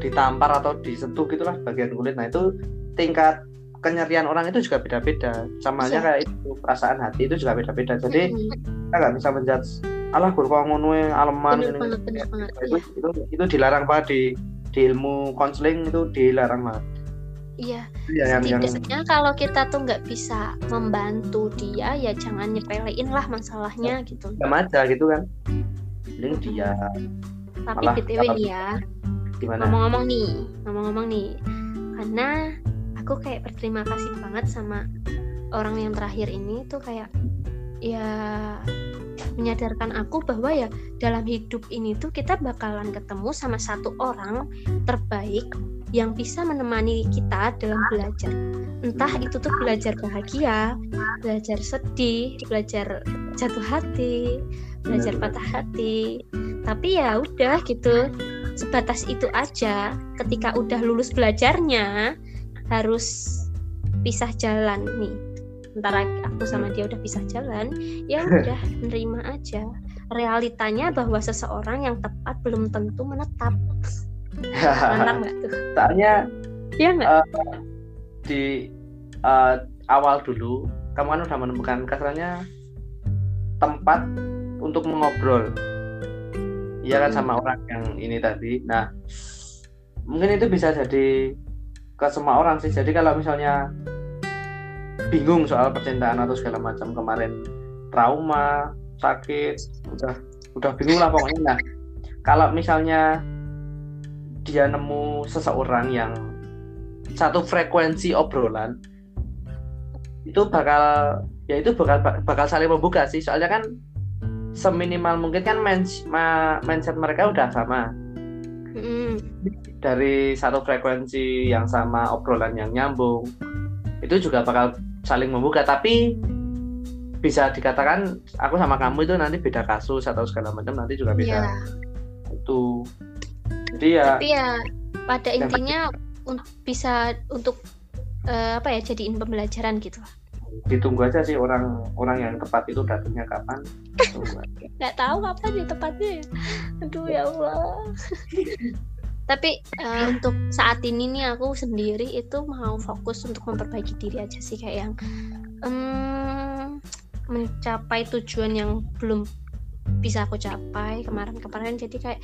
ditampar 0.00 0.50
atau 0.60 0.76
disentuh 0.80 1.28
gitulah 1.28 1.56
bagian 1.68 1.92
kulit. 1.92 2.16
Nah 2.16 2.32
itu 2.32 2.56
tingkat 2.96 3.44
kenyerian 3.84 4.24
orang 4.24 4.48
itu 4.48 4.64
juga 4.64 4.80
beda-beda 4.80 5.44
sama 5.60 5.84
aja 5.84 6.00
kayak 6.00 6.24
itu 6.24 6.56
perasaan 6.64 6.98
hati 7.04 7.28
itu 7.28 7.36
juga 7.36 7.52
beda-beda 7.60 8.00
jadi 8.00 8.32
hmm. 8.32 8.50
kita 8.88 8.96
nggak 8.96 9.14
bisa 9.20 9.28
menjudge 9.28 9.70
alah 10.16 10.30
kurang 10.32 10.72
ngono 10.72 10.94
aleman 10.94 11.60
bener 11.60 11.98
bener 12.00 12.26
banget, 12.30 12.50
itu, 12.64 12.76
iya. 12.78 12.80
itu, 12.80 13.08
itu 13.34 13.44
dilarang 13.44 13.84
pak 13.84 14.08
di 14.08 14.32
di 14.72 14.80
ilmu 14.90 15.36
konseling 15.36 15.86
itu 15.92 16.08
dilarang 16.10 16.64
banget 16.64 16.84
Iya, 17.54 17.86
ya, 18.10 18.42
setidaknya 18.42 18.98
yang... 18.98 19.06
kalau 19.06 19.30
kita 19.30 19.70
tuh 19.70 19.86
nggak 19.86 20.02
bisa 20.10 20.58
membantu 20.74 21.54
dia, 21.54 21.94
ya 21.94 22.10
jangan 22.10 22.50
nyepelein 22.50 23.06
lah 23.14 23.30
masalahnya 23.30 24.02
ya, 24.02 24.08
gitu. 24.10 24.34
Sama 24.42 24.66
aja 24.66 24.82
gitu 24.90 25.06
kan. 25.06 25.22
Ini 26.18 26.34
dia. 26.42 26.74
Tapi 27.62 28.02
btw 28.02 28.22
nih 28.34 28.50
ya. 28.50 28.82
Ngomong-ngomong 29.38 30.02
nih, 30.02 30.50
ngomong-ngomong 30.66 31.06
nih, 31.06 31.28
karena 31.94 32.58
aku 33.04 33.20
kayak 33.20 33.44
berterima 33.44 33.84
kasih 33.84 34.16
banget 34.16 34.48
sama 34.48 34.88
orang 35.52 35.76
yang 35.76 35.92
terakhir 35.92 36.32
ini 36.32 36.64
tuh 36.64 36.80
kayak 36.80 37.12
ya 37.84 38.08
menyadarkan 39.36 39.92
aku 39.92 40.24
bahwa 40.24 40.48
ya 40.48 40.72
dalam 40.96 41.28
hidup 41.28 41.68
ini 41.68 41.92
tuh 41.92 42.08
kita 42.08 42.40
bakalan 42.40 42.96
ketemu 42.96 43.28
sama 43.36 43.60
satu 43.60 43.92
orang 44.00 44.48
terbaik 44.88 45.44
yang 45.92 46.16
bisa 46.16 46.42
menemani 46.42 47.04
kita 47.12 47.52
dalam 47.60 47.78
belajar. 47.92 48.32
Entah 48.82 49.12
itu 49.20 49.36
tuh 49.36 49.52
belajar 49.60 49.94
bahagia, 50.00 50.74
belajar 51.22 51.60
sedih, 51.60 52.40
belajar 52.48 53.04
jatuh 53.38 53.62
hati, 53.62 54.42
belajar 54.82 55.14
patah 55.20 55.46
hati. 55.54 56.24
Tapi 56.66 56.98
ya 56.98 57.22
udah 57.22 57.62
gitu, 57.68 58.10
sebatas 58.58 59.06
itu 59.06 59.30
aja. 59.36 59.94
Ketika 60.18 60.56
udah 60.58 60.82
lulus 60.82 61.14
belajarnya, 61.14 62.18
harus 62.68 63.36
pisah 64.04 64.30
jalan 64.36 64.84
nih. 65.00 65.14
Antara 65.74 66.06
aku 66.22 66.46
sama 66.46 66.70
dia 66.70 66.86
udah 66.86 67.00
pisah 67.02 67.24
jalan 67.26 67.74
ya 68.06 68.22
udah 68.44 68.60
nerima 68.84 69.20
aja. 69.26 69.64
Realitanya 70.12 70.92
bahwa 70.92 71.18
seseorang 71.18 71.88
yang 71.88 71.96
tepat 71.98 72.36
belum 72.44 72.70
tentu 72.70 73.02
menetap. 73.02 73.56
Mantap 74.64 75.16
nggak 75.24 75.34
tuh? 75.42 75.50
Soalnya 75.76 76.12
ya 76.78 76.88
nggak? 76.94 77.08
uh, 77.08 77.26
di 78.24 78.68
uh, 79.22 79.62
awal 79.88 80.20
dulu 80.22 80.66
kamu 80.94 81.08
kan 81.10 81.20
udah 81.26 81.38
menemukan 81.38 81.78
kasarnya 81.90 82.30
tempat 83.58 84.06
untuk 84.62 84.86
mengobrol. 84.86 85.50
Iya 86.84 87.08
kan 87.08 87.10
sama 87.16 87.40
orang 87.40 87.60
yang 87.66 87.84
ini 87.96 88.20
tadi. 88.20 88.60
Nah, 88.68 88.92
mungkin 90.04 90.36
itu 90.36 90.46
bisa 90.52 90.70
jadi 90.70 91.32
ke 91.94 92.06
semua 92.10 92.42
orang 92.42 92.58
sih. 92.58 92.70
Jadi 92.70 92.90
kalau 92.90 93.14
misalnya 93.14 93.70
bingung 95.10 95.46
soal 95.46 95.70
percintaan 95.70 96.22
atau 96.22 96.34
segala 96.34 96.58
macam 96.58 96.94
kemarin 96.94 97.42
trauma 97.94 98.74
sakit 98.98 99.54
udah 99.90 100.14
udah 100.58 100.72
bingung 100.78 100.98
lah 100.98 101.10
pokoknya. 101.10 101.54
Nah 101.54 101.58
kalau 102.26 102.50
misalnya 102.50 103.22
dia 104.44 104.68
nemu 104.68 105.24
seseorang 105.26 105.88
yang 105.94 106.12
satu 107.14 107.44
frekuensi 107.44 108.16
obrolan 108.16 108.80
itu 110.24 110.40
bakal 110.48 110.82
ya 111.46 111.60
itu 111.60 111.76
bakal 111.76 112.00
bakal 112.24 112.46
saling 112.48 112.70
membuka 112.70 113.06
sih. 113.06 113.22
Soalnya 113.22 113.60
kan 113.60 113.62
seminimal 114.54 115.18
mungkin 115.18 115.42
kan 115.42 115.58
mindset 116.62 116.96
mereka 116.96 117.30
udah 117.30 117.50
sama 117.50 117.90
mm. 118.74 119.14
dari 119.78 120.34
satu 120.34 120.60
frekuensi 120.66 121.48
yang 121.48 121.64
sama 121.70 122.10
obrolan 122.10 122.58
yang 122.58 122.74
nyambung 122.74 123.24
itu 124.02 124.20
juga 124.20 124.44
bakal 124.44 124.76
saling 125.06 125.32
membuka 125.32 125.64
tapi 125.64 126.18
bisa 127.24 127.48
dikatakan 127.48 128.20
aku 128.36 128.60
sama 128.60 128.76
kamu 128.76 129.08
itu 129.08 129.14
nanti 129.16 129.40
beda 129.40 129.64
kasus 129.64 130.04
atau 130.04 130.28
segala 130.28 130.52
macam 130.52 130.76
nanti 130.76 131.00
juga 131.00 131.16
bisa 131.16 131.40
yeah. 131.40 131.56
itu 132.36 132.84
jadi 133.76 133.88
ya 133.88 134.04
tapi 134.20 134.28
ya 134.28 134.48
pada 135.08 135.30
intinya 135.32 135.88
bisa 136.68 137.16
untuk 137.32 137.60
uh, 138.28 138.60
apa 138.60 138.76
ya 138.76 138.80
jadiin 138.92 139.16
pembelajaran 139.16 139.80
gitu 139.80 140.04
ditunggu 140.64 141.06
aja 141.06 141.20
sih 141.20 141.36
orang 141.36 141.84
orang 141.98 142.16
yang 142.20 142.34
tepat 142.40 142.64
itu 142.70 142.82
datangnya 142.86 143.24
kapan. 143.28 143.60
Nggak 144.80 144.94
tahu 144.96 145.16
kapan 145.22 145.50
ya 145.60 145.64
tepatnya 145.68 146.10
ya. 146.18 146.24
Aduh 146.82 147.06
ya 147.06 147.22
allah. 147.28 147.88
Tapi 149.30 149.64
uh, 149.80 150.04
untuk 150.12 150.36
saat 150.52 150.84
ini 150.84 151.08
nih 151.08 151.32
aku 151.32 151.56
sendiri 151.56 152.04
itu 152.04 152.44
mau 152.44 152.76
fokus 152.76 153.24
untuk 153.24 153.40
memperbaiki 153.48 153.96
diri 153.96 154.20
aja 154.20 154.36
sih 154.36 154.60
kayak 154.60 154.76
yang 154.84 154.92
um, 155.64 156.76
mencapai 157.32 158.04
tujuan 158.12 158.52
yang 158.52 158.84
belum 159.00 159.24
bisa 160.04 160.28
aku 160.28 160.36
capai 160.36 161.08
kemarin-kemarin. 161.08 161.80
Jadi 161.80 161.96
kayak 161.96 162.20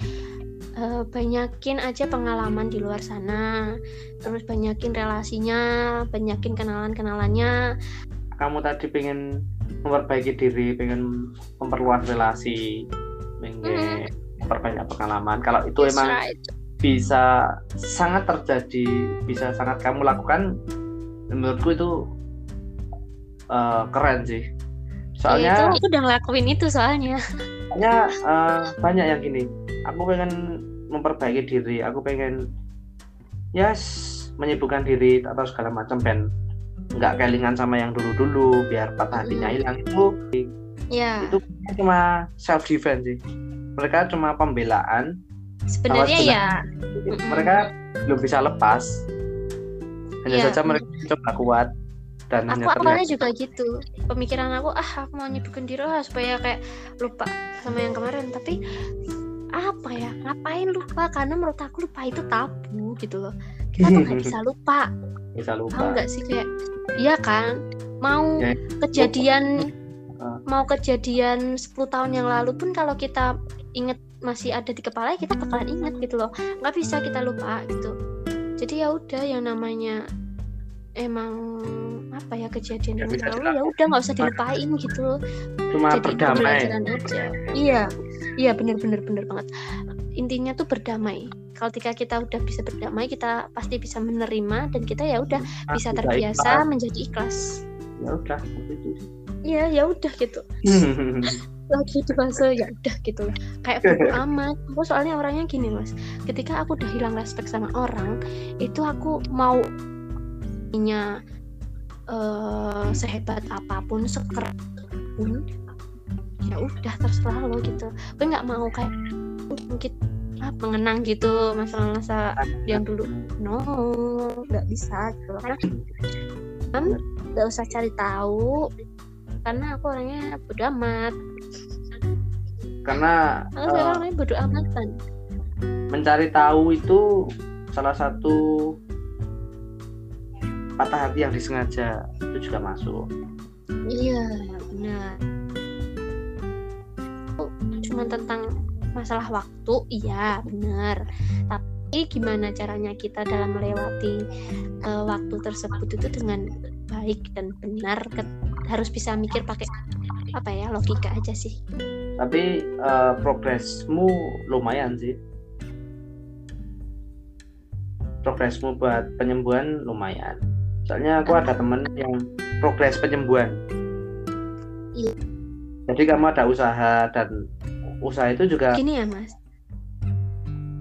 uh, 0.77 1.03
banyakin 1.09 1.81
aja 1.81 2.05
pengalaman 2.05 2.69
di 2.69 2.85
luar 2.85 3.01
sana. 3.01 3.77
Terus 4.21 4.45
banyakin 4.45 4.93
relasinya 4.93 5.61
banyakin 6.13 6.53
kenalan-kenalannya 6.53 7.81
kamu 8.41 8.65
tadi 8.65 8.89
pengen 8.89 9.45
memperbaiki 9.85 10.33
diri, 10.33 10.73
pengen 10.73 11.31
memperluas 11.61 12.09
relasi, 12.09 12.89
pengen 13.45 13.61
mm. 13.61 14.09
memperbanyak 14.41 14.89
pengalaman. 14.89 15.39
Kalau 15.45 15.69
itu 15.69 15.85
yes, 15.85 15.93
emang 15.93 16.09
right. 16.09 16.41
bisa 16.81 17.53
sangat 17.77 18.25
terjadi, 18.25 18.89
bisa 19.29 19.53
sangat 19.53 19.85
kamu 19.85 20.09
lakukan, 20.09 20.57
menurutku 21.29 21.77
itu 21.77 21.91
uh, 23.53 23.85
keren 23.93 24.25
sih. 24.25 24.49
Soalnya 25.21 25.53
ya, 25.53 25.57
itu 25.61 25.85
aku 25.85 25.87
udah 25.93 26.03
ngelakuin 26.09 26.47
itu 26.49 26.67
soalnya. 26.73 27.21
Soalnya 27.69 27.95
uh, 28.25 28.61
banyak 28.81 29.05
yang 29.05 29.21
gini. 29.21 29.45
Aku 29.85 30.09
pengen 30.09 30.33
memperbaiki 30.89 31.45
diri, 31.45 31.85
aku 31.85 32.01
pengen 32.01 32.49
ya 33.53 33.77
yes, 33.77 34.33
menyibukkan 34.41 34.89
diri 34.89 35.21
atau 35.29 35.45
segala 35.45 35.69
macam 35.69 36.01
pen 36.01 36.33
nggak 36.97 37.23
kelingan 37.23 37.55
sama 37.55 37.79
yang 37.79 37.95
dulu-dulu 37.95 38.67
biar 38.67 38.95
patah 38.99 39.23
hatinya 39.23 39.47
hmm. 39.47 39.57
hilang 39.57 39.77
itu 39.79 40.05
ya. 40.91 41.23
itu 41.31 41.39
cuma 41.79 42.27
self 42.35 42.67
defense 42.67 43.07
sih. 43.07 43.19
Mereka 43.79 44.11
cuma 44.11 44.35
pembelaan 44.35 45.23
sebenarnya 45.71 46.21
ya 46.25 46.47
mereka 47.31 47.71
belum 48.07 48.19
bisa 48.19 48.43
lepas. 48.43 48.83
Hanya 50.27 50.37
ya. 50.37 50.45
saja 50.51 50.61
mereka 50.67 50.85
coba 51.15 51.31
kuat 51.39 51.69
dan 52.29 52.47
aku 52.47 52.67
hanya 52.67 52.67
awalnya 52.77 53.07
juga 53.07 53.29
gitu. 53.33 53.81
Pemikiran 54.11 54.51
aku 54.59 54.71
ah 54.75 54.91
aku 55.07 55.13
mau 55.15 55.31
nyibukin 55.31 55.65
diri 55.65 55.87
lah 55.87 56.03
supaya 56.03 56.37
kayak 56.43 56.61
lupa 56.99 57.27
sama 57.63 57.79
yang 57.81 57.95
kemarin. 57.95 58.35
Tapi 58.35 58.61
apa 59.51 59.91
ya 59.95 60.11
ngapain 60.27 60.69
lupa? 60.75 61.09
Karena 61.09 61.39
menurut 61.39 61.59
aku 61.59 61.87
lupa 61.87 62.05
itu 62.05 62.23
tabu 62.27 62.99
gitu 62.99 63.17
loh. 63.23 63.35
Kita 63.71 63.89
tuh 63.89 64.01
nggak 64.03 64.19
bisa 64.27 64.39
lupa 64.43 64.91
bisa 65.35 65.53
lupa. 65.55 65.93
Nggak 65.93 66.09
sih 66.09 66.23
kayak 66.27 66.47
iya 66.97 67.15
kan? 67.19 67.61
Mau 68.01 68.41
Ya, 68.41 68.57
kejadian 68.83 69.73
Ah. 70.21 70.37
mau 70.45 70.69
kejadian 70.69 71.57
10 71.57 71.89
tahun 71.89 72.13
yang 72.13 72.29
lalu 72.29 72.53
pun 72.53 72.77
kalau 72.77 72.93
kita 72.93 73.41
inget 73.73 73.97
masih 74.21 74.53
ada 74.53 74.69
di 74.69 74.85
kepala 74.85 75.17
kita 75.17 75.33
bakalan 75.33 75.73
inget 75.73 75.97
gitu 75.97 76.21
loh. 76.21 76.29
Nggak 76.61 76.77
bisa 76.77 77.01
kita 77.01 77.25
lupa 77.25 77.65
gitu. 77.65 77.97
Jadi 78.61 78.85
ya 78.85 78.93
udah 78.93 79.23
yang 79.25 79.49
namanya 79.49 80.05
emang 80.93 81.65
apa 82.13 82.37
ya 82.37 82.49
kejadian 82.53 83.01
Nggak 83.01 83.17
yang 83.17 83.33
lalu 83.33 83.49
ya 83.57 83.63
udah 83.65 83.85
nggak 83.89 84.03
usah 84.05 84.13
dilupain 84.13 84.69
gitu 84.77 85.01
loh. 85.01 85.19
Cuma 85.73 85.89
jadi 85.97 86.01
berdamai. 86.05 86.69
aja. 86.69 87.23
Iya. 87.57 87.83
Iya 88.37 88.53
bener 88.53 88.77
bener 88.77 89.01
bener 89.01 89.25
banget 89.25 89.47
intinya 90.15 90.53
tuh 90.55 90.67
berdamai. 90.67 91.31
Kalau 91.55 91.71
ketika 91.75 91.93
kita 91.93 92.15
udah 92.25 92.41
bisa 92.43 92.61
berdamai 92.65 93.07
kita 93.07 93.53
pasti 93.53 93.77
bisa 93.77 94.01
menerima 94.01 94.73
dan 94.73 94.83
kita 94.87 95.05
ya 95.05 95.21
udah 95.21 95.41
bisa 95.75 95.93
Sudah 95.93 96.03
terbiasa 96.03 96.51
ikhlas, 96.51 96.69
menjadi 96.69 96.99
ikhlas. 97.05 97.37
Ya 98.01 98.11
udah 98.17 98.41
itu 98.41 98.75
sih. 98.81 98.97
iya 99.41 99.65
ya 99.69 99.83
udah 99.89 100.13
gitu. 100.17 100.41
Lagi 101.71 102.03
di 102.03 102.13
fase 102.19 102.59
ya 102.59 102.67
udah 102.67 102.95
gitu 103.07 103.25
kayak 103.63 103.81
bodo 103.87 104.09
amat. 104.27 104.57
Aku 104.75 104.83
soalnya 104.83 105.15
orangnya 105.15 105.45
gini 105.47 105.71
mas. 105.71 105.95
Ketika 106.27 106.65
aku 106.65 106.75
udah 106.81 106.91
hilang 106.97 107.15
respect 107.15 107.53
sama 107.53 107.71
orang 107.77 108.19
itu 108.59 108.81
aku 108.83 109.23
mau 109.31 109.61
nya 110.75 111.23
eh, 112.09 112.89
sehebat 112.95 113.43
apa 113.53 113.85
pun 113.87 114.07
sekeras 114.07 114.55
pun 115.15 115.45
ya 116.49 116.57
udah 116.57 116.95
terserah 116.99 117.47
lo 117.47 117.61
gitu. 117.63 117.93
Gue 118.19 118.27
nggak 118.27 118.49
mau 118.49 118.67
kayak 118.73 118.91
mungkin 119.69 119.93
ah, 120.41 120.53
mengenang 120.59 121.03
gitu 121.05 121.53
masa-masa 121.57 122.35
yang 122.69 122.83
dulu. 122.87 123.07
No 123.41 123.59
nggak 124.49 124.67
bisa. 124.71 125.15
Gitu 125.17 125.33
karena 125.41 125.57
kan 126.71 126.85
nggak 127.35 127.47
usah 127.47 127.67
cari 127.67 127.91
tahu 127.99 128.71
karena 129.43 129.79
aku 129.79 129.85
orangnya 129.91 130.39
bodo 130.47 130.63
amat. 130.75 131.15
Karena 132.81 133.45
aku 133.53 133.67
sekarang 133.69 133.91
orangnya 133.97 134.15
bodo 134.17 134.35
amatan 134.39 134.89
mencari 135.91 136.31
tahu 136.31 136.71
itu 136.73 137.27
salah 137.75 137.95
satu 137.95 138.79
patah 140.79 141.11
hati 141.11 141.27
yang 141.27 141.35
disengaja. 141.35 142.07
Itu 142.23 142.39
juga 142.51 142.59
masuk. 142.63 143.11
Iya 143.91 144.25
benar. 144.71 145.15
Oh, 147.37 147.51
cuma 147.85 148.07
tentang 148.07 148.70
masalah 148.93 149.27
waktu 149.31 149.75
iya 149.91 150.43
benar 150.43 151.07
tapi 151.91 152.07
gimana 152.07 152.55
caranya 152.55 152.95
kita 152.95 153.27
dalam 153.27 153.51
melewati 153.51 154.23
eh, 154.87 155.03
waktu 155.07 155.37
tersebut 155.43 155.91
itu 155.91 156.07
dengan 156.07 156.47
baik 156.87 157.35
dan 157.35 157.51
benar? 157.59 157.99
Ke- 158.11 158.27
harus 158.71 158.87
bisa 158.87 159.19
mikir 159.19 159.43
pakai 159.43 159.67
apa 160.31 160.51
ya 160.55 160.71
logika 160.71 161.11
aja 161.11 161.35
sih. 161.35 161.59
Tapi 162.15 162.63
eh, 162.63 163.13
progresmu 163.19 164.07
lumayan 164.47 164.95
sih. 164.95 165.19
Progresmu 168.23 168.79
buat 168.79 169.11
penyembuhan 169.19 169.83
lumayan. 169.83 170.39
Soalnya 170.87 171.27
aku 171.27 171.35
ada 171.35 171.59
temen 171.59 171.83
yang 171.99 172.15
progres 172.63 173.03
penyembuhan. 173.03 173.51
Iya. 174.91 175.15
jadi 175.91 176.15
kamu 176.15 176.35
ada 176.35 176.45
usaha 176.47 177.09
dan 177.15 177.47
usaha 178.01 178.33
itu 178.33 178.57
juga 178.57 178.75
gini 178.77 179.01
ya 179.01 179.05
mas. 179.07 179.33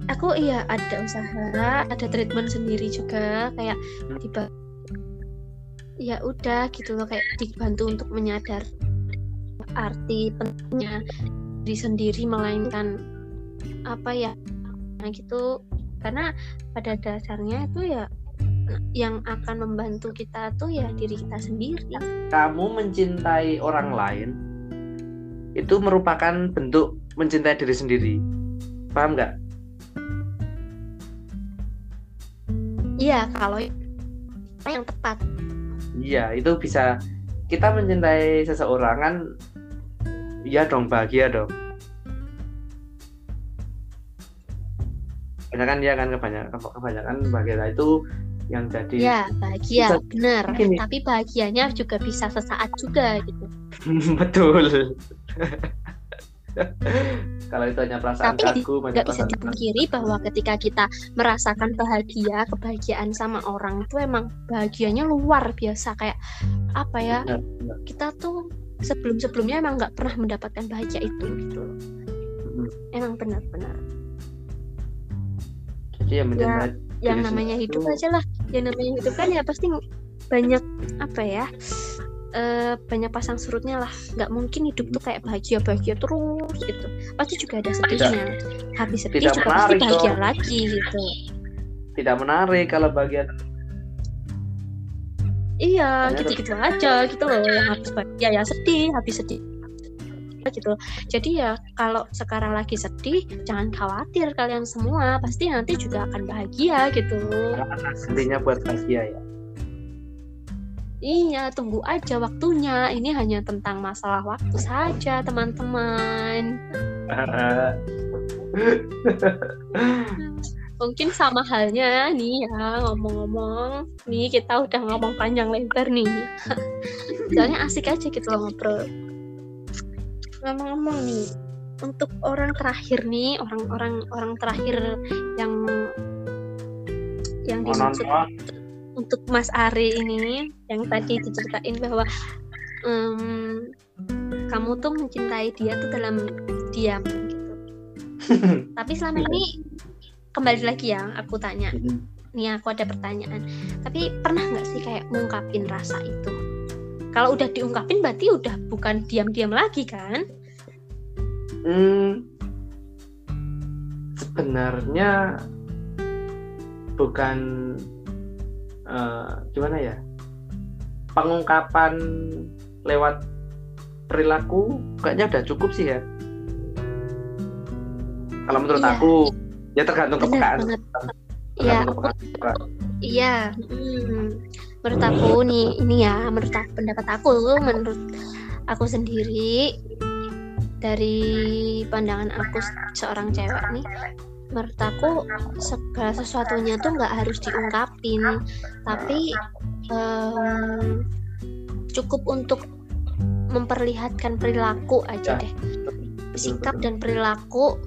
Aku 0.10 0.34
iya 0.34 0.66
ada 0.66 1.06
usaha 1.06 1.86
ada 1.86 2.06
treatment 2.10 2.50
sendiri 2.50 2.90
juga 2.90 3.54
kayak 3.54 3.78
Hmm. 4.10 4.18
tiba 4.18 4.44
ya 6.00 6.18
udah 6.24 6.72
gitu 6.72 6.96
loh 6.96 7.06
kayak 7.06 7.24
dibantu 7.38 7.92
untuk 7.92 8.08
menyadar 8.10 8.64
arti 9.76 10.32
pentingnya 10.34 11.04
diri 11.68 11.78
sendiri 11.78 12.24
melainkan 12.26 12.98
apa 13.86 14.12
ya 14.16 14.32
nah 15.00 15.12
gitu. 15.12 15.62
Karena 16.00 16.32
pada 16.72 16.96
dasarnya 16.96 17.68
itu 17.68 17.92
ya 17.92 18.08
yang 18.96 19.20
akan 19.28 19.66
membantu 19.68 20.16
kita 20.16 20.56
tuh 20.56 20.72
ya 20.72 20.88
diri 20.96 21.20
kita 21.20 21.38
sendiri. 21.38 21.84
Kamu 22.32 22.66
mencintai 22.80 23.60
orang 23.60 23.92
lain 23.92 24.30
itu 25.58 25.82
merupakan 25.82 26.48
bentuk 26.54 26.96
mencintai 27.20 27.60
diri 27.60 27.76
sendiri. 27.76 28.14
Paham 28.96 29.20
nggak? 29.20 29.32
Iya 32.96 33.28
kalau 33.36 33.60
yang 34.64 34.84
tepat. 34.88 35.20
Iya 36.00 36.32
itu 36.32 36.56
bisa 36.56 36.96
kita 37.52 37.76
mencintai 37.76 38.48
seseorang 38.48 38.98
kan 39.04 39.14
iya 40.48 40.64
dong 40.64 40.88
bahagia 40.88 41.28
dong. 41.28 41.52
Kebanyakan 45.50 45.78
ya 45.84 45.94
kan 46.00 46.08
kebanyakan 46.16 46.50
kebanyakan 46.56 47.16
bahagia 47.36 47.68
itu 47.68 47.90
yang 48.50 48.66
jadi 48.72 48.96
ya 48.98 49.20
bahagia 49.38 49.86
Bisa- 49.94 50.06
benar. 50.10 50.44
Gini. 50.56 50.76
tapi 50.80 50.98
bahagianya 51.04 51.70
juga 51.76 52.00
bisa 52.00 52.32
sesaat 52.32 52.72
juga 52.80 53.20
gitu. 53.28 53.46
Betul 54.20 54.96
kalau 57.52 57.66
itu 57.66 57.80
hanya 57.82 57.98
perasaan 57.98 58.38
Tapi 58.38 58.62
hanya 58.62 58.90
nggak 58.94 59.08
bisa 59.10 59.24
dipungkiri 59.26 59.84
bahwa 59.90 60.16
ketika 60.30 60.54
kita 60.58 60.86
merasakan 61.18 61.74
bahagia 61.74 62.46
kebahagiaan 62.50 63.10
sama 63.14 63.42
orang 63.46 63.86
itu 63.86 63.96
emang 63.98 64.30
bahagianya 64.50 65.06
luar 65.06 65.54
biasa. 65.58 65.98
Kayak 65.98 66.18
apa 66.78 67.00
ya? 67.02 67.20
Benar, 67.26 67.42
benar. 67.42 67.78
kita 67.86 68.08
tuh 68.22 68.50
sebelum 68.80 69.20
sebelumnya 69.20 69.60
emang 69.60 69.76
nggak 69.76 69.94
pernah 69.96 70.16
mendapatkan 70.16 70.66
bahagia 70.72 71.02
itu 71.04 71.26
gitu 71.26 71.58
loh. 71.60 71.76
Mm. 72.60 72.70
emang 72.92 73.14
benar-benar 73.16 73.76
jadi 76.00 76.14
ya 76.20 76.24
mencintai 76.26 76.72
yang 77.00 77.20
Diri 77.24 77.28
namanya 77.32 77.56
sendiri 77.56 77.64
hidup 77.64 77.82
itu- 77.82 77.94
aja 77.96 78.08
lah. 78.12 78.24
Yang 78.52 78.64
namanya 78.74 78.92
hidup 79.00 79.14
kan 79.16 79.28
ya 79.32 79.42
pasti 79.46 79.66
banyak 80.30 80.64
apa 81.00 81.22
ya 81.24 81.46
eh, 82.34 82.74
banyak 82.78 83.12
pasang 83.12 83.38
surutnya 83.42 83.82
lah. 83.82 83.92
Nggak 84.16 84.30
mungkin 84.30 84.62
hidup 84.70 84.88
tuh 84.94 85.02
kayak 85.02 85.26
bahagia 85.26 85.58
bahagia 85.62 85.96
terus 85.98 86.60
gitu. 86.62 86.88
Pasti 87.18 87.36
juga 87.40 87.56
ada 87.62 87.72
sedihnya. 87.74 88.26
Habis 88.78 89.00
sedih 89.08 89.20
tidak 89.24 89.34
juga 89.40 89.50
pasti 89.50 89.76
bahagia 89.82 90.12
dong. 90.14 90.22
lagi 90.22 90.60
gitu. 90.70 91.02
Tidak 91.98 92.16
menarik 92.22 92.68
kalau 92.72 92.90
bahagia 92.94 93.28
iya 95.60 96.08
Ternyata- 96.08 96.20
gitu-gitu 96.24 96.54
aja 96.56 96.94
gitu 97.10 97.24
loh. 97.28 97.40
Yang 97.44 97.68
habis 97.68 97.90
bahagia 97.92 98.30
ya 98.32 98.42
sedih 98.48 98.86
habis 98.96 99.16
sedih 99.20 99.42
gitu. 100.50 100.74
Jadi 101.14 101.38
ya 101.38 101.54
kalau 101.78 102.10
sekarang 102.10 102.58
lagi 102.58 102.74
sedih 102.74 103.22
jangan 103.46 103.70
khawatir 103.70 104.34
kalian 104.34 104.66
semua. 104.66 105.22
Pasti 105.22 105.52
nanti 105.52 105.78
juga 105.78 106.10
akan 106.10 106.26
bahagia 106.26 106.90
gitu. 106.90 107.22
Intinya 108.10 108.42
buat 108.42 108.64
bahagia 108.66 109.14
ya 109.14 109.20
Iya, 111.00 111.48
tunggu 111.56 111.80
aja 111.88 112.20
waktunya. 112.20 112.92
Ini 112.92 113.16
hanya 113.16 113.40
tentang 113.40 113.80
masalah 113.80 114.20
waktu 114.28 114.58
saja, 114.60 115.24
teman-teman. 115.24 116.60
Mungkin 120.80 121.12
sama 121.12 121.44
halnya 121.48 122.12
nih 122.12 122.44
ya, 122.44 122.84
ngomong-ngomong. 122.84 123.88
Nih, 124.12 124.28
kita 124.28 124.68
udah 124.68 124.82
ngomong 124.92 125.16
panjang 125.16 125.48
lebar 125.48 125.88
nih. 125.88 126.12
Soalnya 127.32 127.64
asik 127.64 127.88
aja 127.88 128.12
gitu 128.12 128.28
loh 128.28 128.52
ngobrol. 128.52 128.84
Ngomong-ngomong 130.44 131.00
nih, 131.08 131.32
untuk 131.80 132.12
orang 132.28 132.52
terakhir 132.60 133.08
nih, 133.08 133.40
orang-orang 133.40 134.04
orang 134.12 134.36
terakhir 134.36 135.00
yang 135.40 135.64
yang 137.48 137.64
dimaksud. 137.64 138.04
Untuk 139.00 139.24
Mas 139.32 139.48
Ari 139.56 139.96
ini 139.96 140.52
yang 140.68 140.84
tadi 140.92 141.24
diceritain 141.24 141.80
bahwa 141.80 142.04
em, 142.84 143.72
kamu 144.52 144.72
tuh 144.84 144.92
mencintai 144.92 145.56
dia 145.56 145.80
tuh 145.80 145.90
dalam 145.96 146.16
diam 146.76 147.00
gitu. 147.08 147.54
Tapi 148.78 148.94
selama 148.94 149.24
ini 149.24 149.64
kembali 150.36 150.62
lagi 150.68 150.92
ya 150.92 151.16
aku 151.16 151.40
tanya, 151.40 151.72
nih 152.36 152.60
aku 152.60 152.76
ada 152.76 152.84
pertanyaan. 152.84 153.48
Tapi 153.82 154.12
pernah 154.20 154.44
nggak 154.44 154.68
sih 154.68 154.84
kayak 154.84 155.08
ngungkapin 155.10 155.64
rasa 155.72 155.98
itu? 156.04 156.34
Kalau 157.10 157.34
udah 157.34 157.50
diungkapin 157.50 158.06
berarti 158.06 158.30
udah 158.30 158.56
bukan 158.70 159.02
diam-diam 159.10 159.50
lagi 159.50 159.82
kan? 159.88 160.30
Hmm, 161.66 162.24
sebenarnya 164.14 165.42
bukan 166.96 167.38
eh, 168.90 169.30
gimana 169.54 169.78
ya 169.78 169.96
pengungkapan 171.14 171.94
lewat 172.84 173.26
perilaku 174.10 174.82
kayaknya 175.00 175.30
udah 175.30 175.42
cukup 175.46 175.70
sih 175.70 175.94
ya 175.94 176.00
kalau 178.50 178.66
menurut 178.66 178.82
Iya. 178.82 178.92
aku 178.98 179.14
ya 179.78 179.84
tergantung 179.86 180.20
kepekaan. 180.26 180.60
Iya. 181.60 181.80
Iya, 183.00 183.36
hmm. 183.54 184.26
menurut 184.82 185.02
aku 185.06 185.30
nih 185.46 185.68
ini 185.80 186.08
ya, 186.08 186.28
menurut 186.34 186.52
aku, 186.56 186.72
pendapat 186.74 187.06
aku, 187.08 187.32
menurut 187.62 188.02
aku 188.66 188.84
sendiri 188.90 189.78
dari 190.82 191.20
pandangan 191.88 192.32
aku 192.32 192.58
se- 192.64 193.06
seorang 193.06 193.30
cewek 193.36 193.60
nih, 193.76 193.86
menurut 194.50 194.78
aku 194.82 195.30
segala 195.62 196.12
sesuatunya 196.14 196.82
tuh 196.82 196.98
nggak 196.98 197.14
harus 197.22 197.38
diungkapin, 197.42 198.42
tapi 198.86 199.34
em, 199.94 201.06
cukup 201.94 202.22
untuk 202.26 202.66
memperlihatkan 203.50 204.38
perilaku 204.38 205.02
aja 205.10 205.38
Ya. 205.38 205.42
deh, 205.42 205.54
sikap 206.38 206.82
dan 206.82 207.02
perilaku 207.02 207.78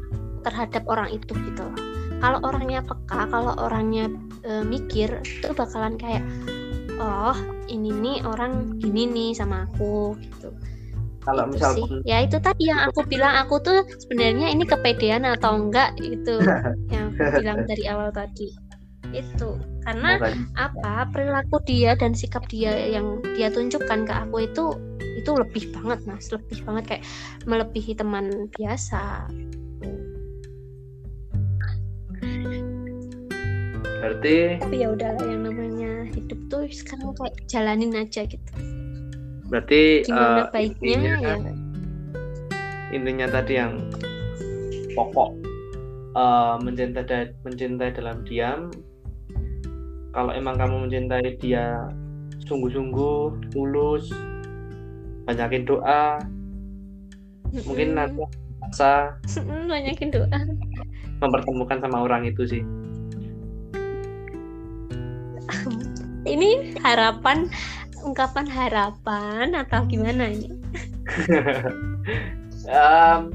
terhadap 0.43 0.83
orang 0.91 1.15
itu 1.15 1.35
gitu 1.35 1.63
loh. 1.63 1.79
Kalau 2.23 2.39
orangnya 2.47 2.83
peka, 2.83 3.27
kalau 3.31 3.55
orangnya 3.59 4.11
e, 4.47 4.63
mikir 4.63 5.23
itu 5.23 5.51
bakalan 5.55 5.99
kayak 5.99 6.23
oh 7.03 7.35
ini 7.67 7.91
nih 7.91 8.19
orang 8.27 8.79
gini 8.79 9.11
nih 9.11 9.31
sama 9.35 9.67
aku 9.67 10.15
gitu 10.19 10.55
kalau 11.23 11.47
Itu 11.47 11.53
misal 11.55 11.71
sih. 11.79 11.87
ya 12.03 12.19
itu 12.27 12.37
tadi 12.43 12.67
yang 12.67 12.83
aku 12.91 13.07
bilang 13.07 13.47
aku 13.47 13.63
tuh 13.63 13.87
sebenarnya 14.03 14.51
ini 14.51 14.67
kepedean 14.67 15.23
atau 15.23 15.55
enggak 15.55 15.95
itu 16.03 16.43
yang 16.95 17.15
aku 17.15 17.23
bilang 17.39 17.63
dari 17.67 17.85
awal 17.87 18.11
tadi. 18.11 18.51
Itu 19.15 19.59
karena 19.87 20.19
apa? 20.59 21.07
Perilaku 21.15 21.63
dia 21.63 21.95
dan 21.95 22.15
sikap 22.15 22.47
dia 22.51 22.75
yang 22.91 23.23
dia 23.39 23.51
tunjukkan 23.55 24.09
ke 24.09 24.15
aku 24.15 24.51
itu 24.51 24.65
itu 25.23 25.31
lebih 25.31 25.71
banget 25.79 26.03
mas. 26.11 26.27
Lebih 26.35 26.59
banget 26.67 26.85
kayak 26.91 27.05
melebihi 27.47 27.93
teman 27.95 28.51
biasa. 28.59 29.31
Berarti 34.03 34.59
tapi 34.59 34.77
ya 34.83 34.91
udahlah 34.91 35.23
yang 35.23 35.47
namanya 35.47 36.11
hidup 36.11 36.41
tuh 36.51 36.67
sekarang 36.67 37.15
kayak 37.15 37.39
jalanin 37.47 37.95
aja 37.95 38.27
gitu 38.27 38.82
berarti 39.53 40.09
gimana 40.09 40.49
eh, 40.49 40.49
baiknya 40.49 40.97
intinya, 40.97 41.13
ya? 41.21 41.37
intinya 42.97 43.27
tadi 43.29 43.53
yang 43.61 43.73
pokok 44.97 45.31
eh, 46.17 46.55
mencintai 46.65 47.37
mencintai 47.45 47.93
dalam 47.93 48.25
diam. 48.25 48.73
Kalau 50.13 50.33
emang 50.33 50.61
kamu 50.61 50.89
mencintai 50.89 51.37
dia 51.41 51.89
sungguh-sungguh 52.49 53.53
tulus 53.53 54.13
banyakin 55.25 55.65
doa 55.65 56.21
mungkin 57.69 57.97
nanti 57.97 58.25
bisa 58.69 59.17
banyakin 59.45 60.09
doa. 60.13 60.39
mempertemukan 61.23 61.79
sama 61.79 62.03
orang 62.03 62.27
itu 62.27 62.43
sih. 62.49 62.63
Ini 66.27 66.79
harapan 66.83 67.47
ungkapan 68.03 68.47
harapan 68.47 69.55
atau 69.57 69.87
gimana 69.87 70.31
ini? 70.31 70.49
Em, 72.69 73.35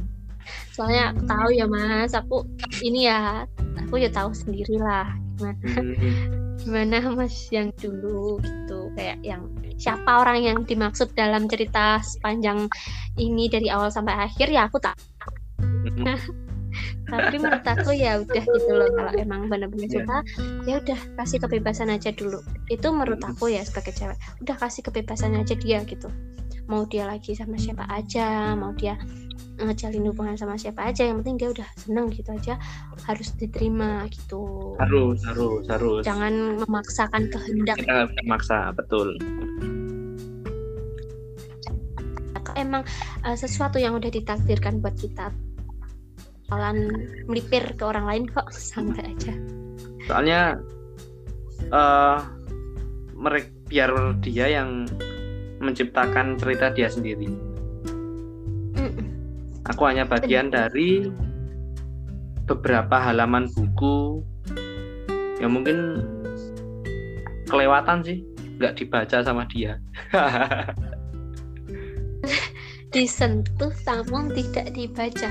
soalnya 0.72 1.12
aku 1.12 1.22
tahu 1.28 1.50
ya 1.52 1.66
mas. 1.68 2.12
Aku 2.16 2.48
ini 2.84 3.08
ya 3.10 3.44
aku 3.80 4.00
ya 4.00 4.10
tahu 4.12 4.32
sendiri 4.32 4.80
lah 4.80 5.12
gimana. 5.36 5.60
Hmm, 5.68 6.56
gimana 6.62 6.98
mas 7.16 7.36
yang 7.52 7.72
dulu 7.80 8.40
gitu 8.44 8.92
kayak 8.96 9.20
yang 9.24 9.48
siapa 9.78 10.26
orang 10.26 10.42
yang 10.42 10.58
dimaksud 10.66 11.14
dalam 11.14 11.46
cerita 11.46 12.02
sepanjang 12.02 12.66
ini 13.18 13.46
dari 13.48 13.70
awal 13.70 13.94
sampai 13.94 14.18
akhir 14.26 14.50
ya 14.50 14.66
aku 14.66 14.82
tak 14.82 14.98
hmm, 15.62 16.47
tapi 17.08 17.36
menurut 17.40 17.64
aku 17.64 17.96
ya 17.96 18.20
udah 18.20 18.44
gitu 18.44 18.72
loh 18.76 18.90
kalau 18.92 19.12
emang 19.16 19.48
benar-benar 19.48 19.88
Iya. 19.88 19.96
suka 20.04 20.18
ya 20.68 20.76
udah 20.84 21.00
kasih 21.24 21.38
kebebasan 21.40 21.88
aja 21.88 22.12
dulu. 22.12 22.44
Itu 22.68 22.92
menurut 22.92 23.24
aku 23.24 23.48
ya 23.54 23.64
sebagai 23.64 23.96
cewek 23.96 24.20
udah 24.44 24.56
kasih 24.60 24.82
kebebasan 24.84 25.34
aja 25.40 25.56
dia 25.56 25.80
gitu. 25.88 26.12
Mau 26.68 26.84
dia 26.84 27.08
lagi 27.08 27.32
sama 27.32 27.56
siapa 27.56 27.88
aja 27.88 28.52
mau 28.60 28.76
dia 28.76 29.00
ngejalin 29.58 30.06
hubungan 30.14 30.38
sama 30.38 30.54
siapa 30.54 30.86
aja 30.86 31.02
yang 31.08 31.18
penting 31.24 31.42
dia 31.42 31.50
udah 31.50 31.66
seneng 31.82 32.14
gitu 32.14 32.30
aja 32.30 32.60
harus 33.08 33.32
diterima 33.40 34.06
gitu. 34.12 34.76
Harus 34.78 35.24
harus 35.26 35.64
harus. 35.72 36.02
Jangan 36.04 36.62
memaksakan 36.68 37.32
kehendak. 37.32 37.80
Kita 37.82 37.92
nggak 38.04 38.10
bisa 38.14 38.24
maksa 38.28 38.58
betul. 38.76 39.16
Emang 42.58 42.82
eh, 43.22 43.38
sesuatu 43.38 43.78
yang 43.78 43.94
udah 43.96 44.10
ditakdirkan 44.10 44.82
buat 44.82 44.98
kita 44.98 45.30
bakalan 46.48 47.08
melipir 47.28 47.60
ke 47.76 47.84
orang 47.84 48.08
lain 48.08 48.24
kok 48.32 48.48
santai 48.72 49.12
aja 49.12 49.36
soalnya 50.08 50.56
eh 51.68 52.20
mereka 53.18 53.52
biar 53.68 53.92
dia 54.24 54.48
yang 54.48 54.88
menciptakan 55.60 56.40
cerita 56.40 56.72
dia 56.72 56.88
sendiri 56.88 57.28
Mm-mm. 58.80 59.08
aku 59.68 59.84
hanya 59.84 60.08
bagian 60.08 60.48
dari 60.48 61.12
beberapa 62.48 62.96
halaman 62.96 63.52
buku 63.52 64.24
yang 65.44 65.52
mungkin 65.52 66.08
kelewatan 67.52 68.08
sih 68.08 68.24
nggak 68.56 68.80
dibaca 68.80 69.18
sama 69.20 69.44
dia 69.52 69.76
disentuh 72.96 73.70
namun 73.86 74.32
tidak 74.32 74.72
dibaca. 74.72 75.30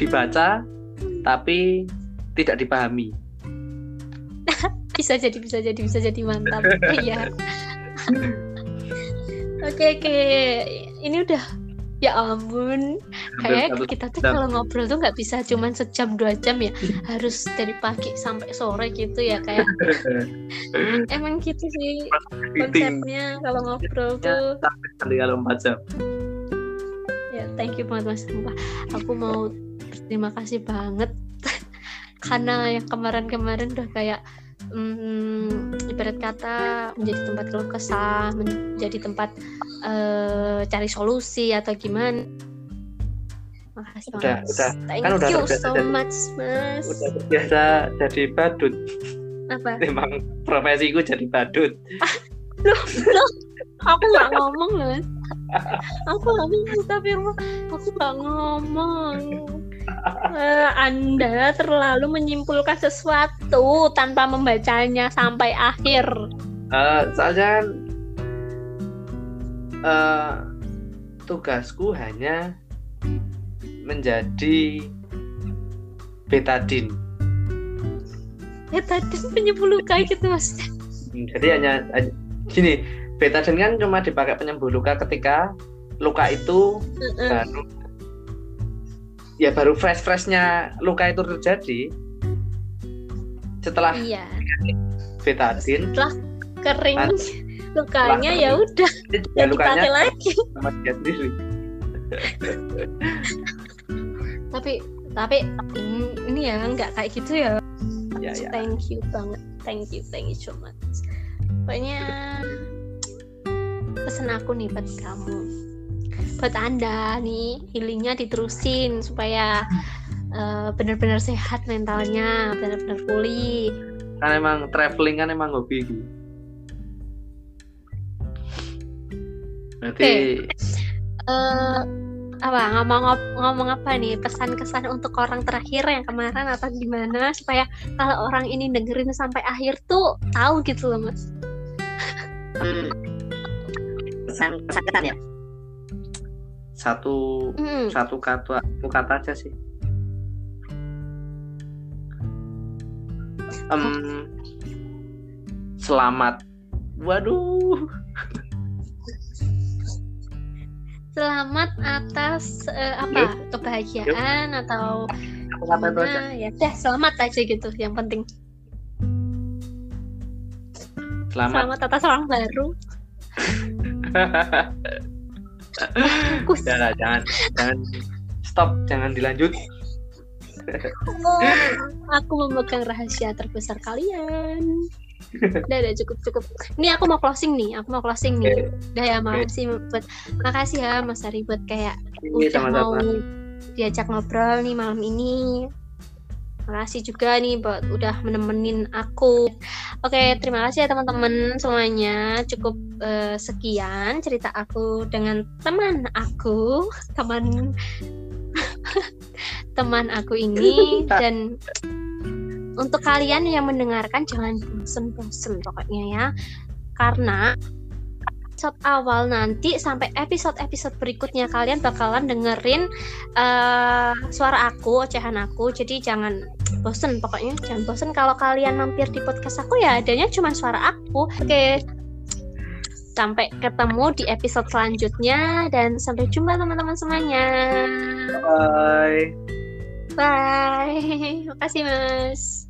Dibaca 0.00 0.64
tapi 1.20 1.84
tidak 2.32 2.56
dipahami. 2.64 3.12
Bisa 4.96 5.16
jadi 5.16 5.36
bisa 5.40 5.64
jadi 5.64 5.80
bisa 5.80 5.96
jadi 5.96 6.20
mantap 6.24 6.60
iya. 7.04 7.28
Oke 9.64 9.96
oke. 9.96 10.18
Ini 11.00 11.16
udah 11.24 11.40
ya 12.04 12.12
ampun. 12.16 13.00
Kayak 13.40 13.80
kita 13.88 14.12
tuh 14.12 14.20
kalau 14.20 14.44
ngobrol 14.52 14.84
tuh 14.84 15.00
nggak 15.00 15.16
bisa 15.16 15.40
cuman 15.40 15.72
sejam 15.72 16.20
dua 16.20 16.36
jam 16.36 16.60
ya. 16.60 16.68
Harus 17.08 17.48
dari 17.56 17.72
pagi 17.80 18.12
sampai 18.12 18.52
sore 18.52 18.92
gitu 18.92 19.24
ya 19.24 19.40
kayak. 19.40 19.64
Emang 21.16 21.40
gitu 21.40 21.64
sih 21.64 22.04
konsepnya 22.60 23.40
kalau 23.40 23.60
ngobrol 23.64 24.20
tuh. 24.20 24.60
Kali 25.00 25.16
kalau 25.16 25.40
empat 25.40 25.64
jam 25.64 25.76
thank 27.60 27.76
you 27.76 27.84
banget 27.84 28.08
mas. 28.08 28.24
Sumpah. 28.24 28.56
aku 28.96 29.12
mau 29.12 29.52
berterima 29.84 30.32
kasih 30.32 30.64
banget. 30.64 31.12
Karena 32.24 32.72
yang 32.72 32.88
kemarin-kemarin 32.88 33.76
udah 33.76 33.88
kayak 33.92 34.20
mm, 34.72 35.76
ibarat 35.92 36.16
kata 36.16 36.58
menjadi 36.96 37.20
tempat 37.28 37.44
keluh 37.52 37.68
kesah 37.68 38.32
menjadi 38.32 38.98
tempat 39.04 39.28
eh, 39.84 40.64
cari 40.64 40.88
solusi 40.88 41.52
atau 41.52 41.76
gimana. 41.76 42.24
Makasih 43.76 44.10
Udah, 44.16 44.40
banget 44.40 44.52
udah. 44.52 44.70
thank 44.88 45.02
Kan 45.04 45.12
udah 45.16 45.28
you 45.28 45.38
terbiasa 45.44 45.60
so 45.60 45.70
jadi- 45.76 45.92
much 45.92 46.16
mas. 46.40 46.84
udah 46.88 47.08
biasa 47.28 47.60
jadi 48.00 48.22
badut. 48.32 48.74
Apa? 49.52 49.70
Emang 49.88 50.10
profesiku 50.48 51.04
jadi 51.04 51.24
badut. 51.28 51.72
Aku 53.80 54.04
nggak 54.12 54.28
ngomong 54.36 54.72
mas 54.76 55.04
aku 56.06 56.26
nggak 56.26 56.48
ngomong 56.50 56.82
tapi 56.86 57.08
aku 57.70 57.88
nggak 57.96 58.14
ngomong. 58.20 59.18
Eh, 60.30 60.68
anda 60.78 61.50
terlalu 61.56 62.06
menyimpulkan 62.20 62.78
sesuatu 62.78 63.90
tanpa 63.92 64.24
membacanya 64.30 65.10
sampai 65.10 65.50
akhir. 65.54 66.06
Eh, 66.70 67.02
soalnya 67.16 67.52
eh, 69.82 70.34
tugasku 71.26 71.90
hanya 71.96 72.54
menjadi 73.84 74.86
betadin 76.30 76.94
tadi 78.78 79.16
penyembuh 79.34 79.66
luka 79.66 79.98
gitu 80.06 80.30
mas. 80.30 80.54
Jadi 81.10 81.46
hanya 81.50 81.82
hanya- 81.90 82.14
gini 82.46 82.82
betadin 83.20 83.60
kan 83.60 83.76
cuma 83.76 84.00
dipakai 84.00 84.34
penyembuh 84.40 84.72
luka 84.72 84.96
ketika 85.04 85.52
luka 86.00 86.32
itu 86.32 86.80
baru 87.20 87.62
ya 89.36 89.52
baru 89.52 89.76
fresh 89.76 90.00
freshnya 90.00 90.72
luka 90.80 91.12
itu 91.12 91.20
terjadi. 91.24 91.80
Setelah 93.60 93.92
iya. 94.00 94.24
Betadin 95.20 95.92
kering 96.64 96.96
An- 96.96 97.16
lukanya 97.76 98.32
ya 98.32 98.56
udah. 98.56 98.92
Ya 99.12 99.20
ya 99.36 99.44
lukanya 99.48 99.84
dipakai 99.84 99.90
lagi. 99.92 100.32
sama 100.56 100.70
dia 100.84 100.92
sendiri. 100.96 101.28
Tapi 104.50 104.72
tapi 105.10 105.36
ini, 106.26 106.40
ya 106.48 106.64
nggak 106.64 106.96
kayak 106.96 107.10
gitu 107.16 107.32
ya. 107.36 107.50
Ya 108.20 108.32
ya. 108.36 108.48
Thank 108.52 108.88
you 108.92 109.00
banget. 109.12 109.40
Thank 109.64 109.92
you 109.92 110.00
thank 110.08 110.28
you 110.28 110.36
so 110.36 110.52
much. 110.60 110.76
Pokoknya 111.64 112.00
pesan 113.94 114.30
aku 114.30 114.54
nih 114.54 114.70
buat 114.70 114.86
kamu 114.98 115.38
buat 116.40 116.54
anda 116.56 117.20
nih 117.20 117.60
healingnya 117.74 118.16
diterusin 118.16 119.04
supaya 119.04 119.68
uh, 120.32 120.72
benar-benar 120.74 121.20
sehat 121.20 121.64
mentalnya 121.68 122.56
benar-benar 122.56 122.98
pulih 123.04 123.68
kan 124.20 124.36
emang 124.36 124.68
traveling 124.72 125.20
kan 125.20 125.28
emang 125.32 125.52
hobi 125.52 125.84
Berarti 129.80 130.04
okay. 130.04 130.24
uh, 131.24 131.80
eh, 131.80 131.80
apa 132.40 132.60
ngomong 132.76 133.16
ngomong 133.36 133.68
apa 133.68 133.96
nih 133.96 134.16
pesan 134.20 134.56
kesan 134.56 134.84
untuk 134.88 135.16
orang 135.16 135.40
terakhir 135.44 135.88
yang 135.88 136.04
kemarin 136.04 136.48
atau 136.52 136.68
gimana 136.72 137.32
supaya 137.32 137.64
kalau 137.96 138.28
orang 138.28 138.44
ini 138.44 138.68
dengerin 138.68 139.12
sampai 139.12 139.40
akhir 139.44 139.80
tuh 139.88 140.20
tahu 140.36 140.60
gitu 140.64 140.92
loh 140.92 141.08
mas. 141.08 141.32
Hmm. 142.60 143.09
Pesan 144.40 144.82
kesan 144.88 145.04
ya. 145.04 145.16
Satu 146.72 147.16
hmm. 147.60 147.92
satu 147.92 148.16
kata 148.16 148.64
satu 148.64 148.88
kata 148.88 149.12
aja 149.20 149.32
sih. 149.36 149.52
Um, 153.70 154.26
selamat. 155.76 156.42
Waduh 157.00 157.86
selamat 161.20 161.70
atas 161.82 162.64
uh, 162.70 163.02
apa 163.02 163.18
yuk. 163.28 163.32
kebahagiaan 163.52 164.56
yuk. 164.56 164.64
atau 164.64 165.04
aja. 166.00 166.32
ya 166.32 166.48
deh 166.54 166.72
selamat 166.72 167.14
aja 167.18 167.40
gitu 167.44 167.68
yang 167.76 167.92
penting 167.92 168.24
selamat, 171.28 171.66
selamat 171.66 171.80
atas 171.90 172.02
orang 172.08 172.24
baru 172.24 172.66
Jangan, 176.66 176.92
jangan 176.98 177.22
jangan 177.56 177.78
stop 178.44 178.70
jangan 178.90 179.14
dilanjut. 179.14 179.54
Oh, 181.08 181.40
aku 182.12 182.32
memegang 182.46 182.84
rahasia 182.84 183.32
terbesar 183.32 183.80
kalian. 183.80 184.86
Udah 185.40 185.78
udah 185.82 185.94
cukup 185.94 186.16
cukup. 186.26 186.44
Ini 186.76 186.98
aku 186.98 187.04
mau 187.06 187.20
closing 187.22 187.54
nih 187.56 187.78
aku 187.80 187.88
mau 187.94 188.02
closing 188.02 188.38
nih. 188.42 188.68
Udah 188.92 189.04
ya 189.04 189.18
makasih 189.22 189.78
buat 189.88 190.04
makasih 190.42 190.84
ya 190.84 191.00
Mas 191.06 191.24
Ari 191.24 191.46
buat 191.46 191.62
kayak 191.70 191.96
udah 192.20 192.50
sama 192.50 192.68
-sama. 192.68 192.78
mau 192.82 192.92
diajak 193.76 194.06
ngobrol 194.10 194.64
nih 194.64 194.74
malam 194.74 195.00
ini 195.00 195.68
makasih 196.70 197.02
juga 197.02 197.36
nih 197.42 197.58
buat 197.58 197.82
udah 197.90 198.22
menemenin 198.22 198.86
aku. 198.94 199.50
Oke 200.06 200.38
terima 200.38 200.64
kasih 200.68 200.86
ya 200.86 200.88
teman-teman 200.88 201.58
semuanya. 201.58 202.46
Cukup 202.46 202.78
uh, 203.02 203.34
sekian 203.34 204.22
cerita 204.22 204.54
aku 204.54 205.04
dengan 205.10 205.42
teman 205.60 206.06
aku. 206.14 206.86
Teman 207.18 207.74
teman 209.76 210.06
aku 210.14 210.38
ini. 210.38 211.04
Dan 211.10 211.58
untuk 212.78 213.02
kalian 213.02 213.44
yang 213.44 213.66
mendengarkan 213.66 214.24
jangan 214.24 214.62
bosen-bosen 214.62 215.58
pokoknya 215.60 216.02
ya. 216.14 216.24
Karena 216.94 217.58
episode 218.60 218.84
awal 218.84 219.24
nanti 219.24 219.80
sampai 219.80 220.12
episode-episode 220.20 220.92
berikutnya 221.00 221.48
kalian 221.48 221.80
bakalan 221.80 222.28
dengerin 222.28 222.92
uh, 223.32 224.12
suara 224.28 224.68
aku, 224.68 225.08
ocehan 225.08 225.40
aku. 225.40 225.72
Jadi 225.72 225.96
jangan 226.04 226.44
bosen 226.84 227.24
pokoknya, 227.24 227.56
jangan 227.64 227.88
bosen 227.88 228.12
kalau 228.12 228.36
kalian 228.36 228.76
mampir 228.76 229.08
di 229.08 229.24
podcast 229.24 229.64
aku 229.64 229.80
ya 229.80 230.04
adanya 230.04 230.28
cuma 230.28 230.52
suara 230.52 230.92
aku. 230.92 231.24
Oke. 231.40 231.80
Sampai 233.16 233.48
ketemu 233.64 234.12
di 234.12 234.28
episode 234.28 234.68
selanjutnya 234.68 235.72
dan 235.72 235.96
sampai 235.96 236.28
jumpa 236.28 236.60
teman-teman 236.60 237.00
semuanya. 237.00 237.48
Bye. 238.44 239.32
Bye. 240.20 241.48
Makasih, 241.48 241.80
Mas. 241.88 242.69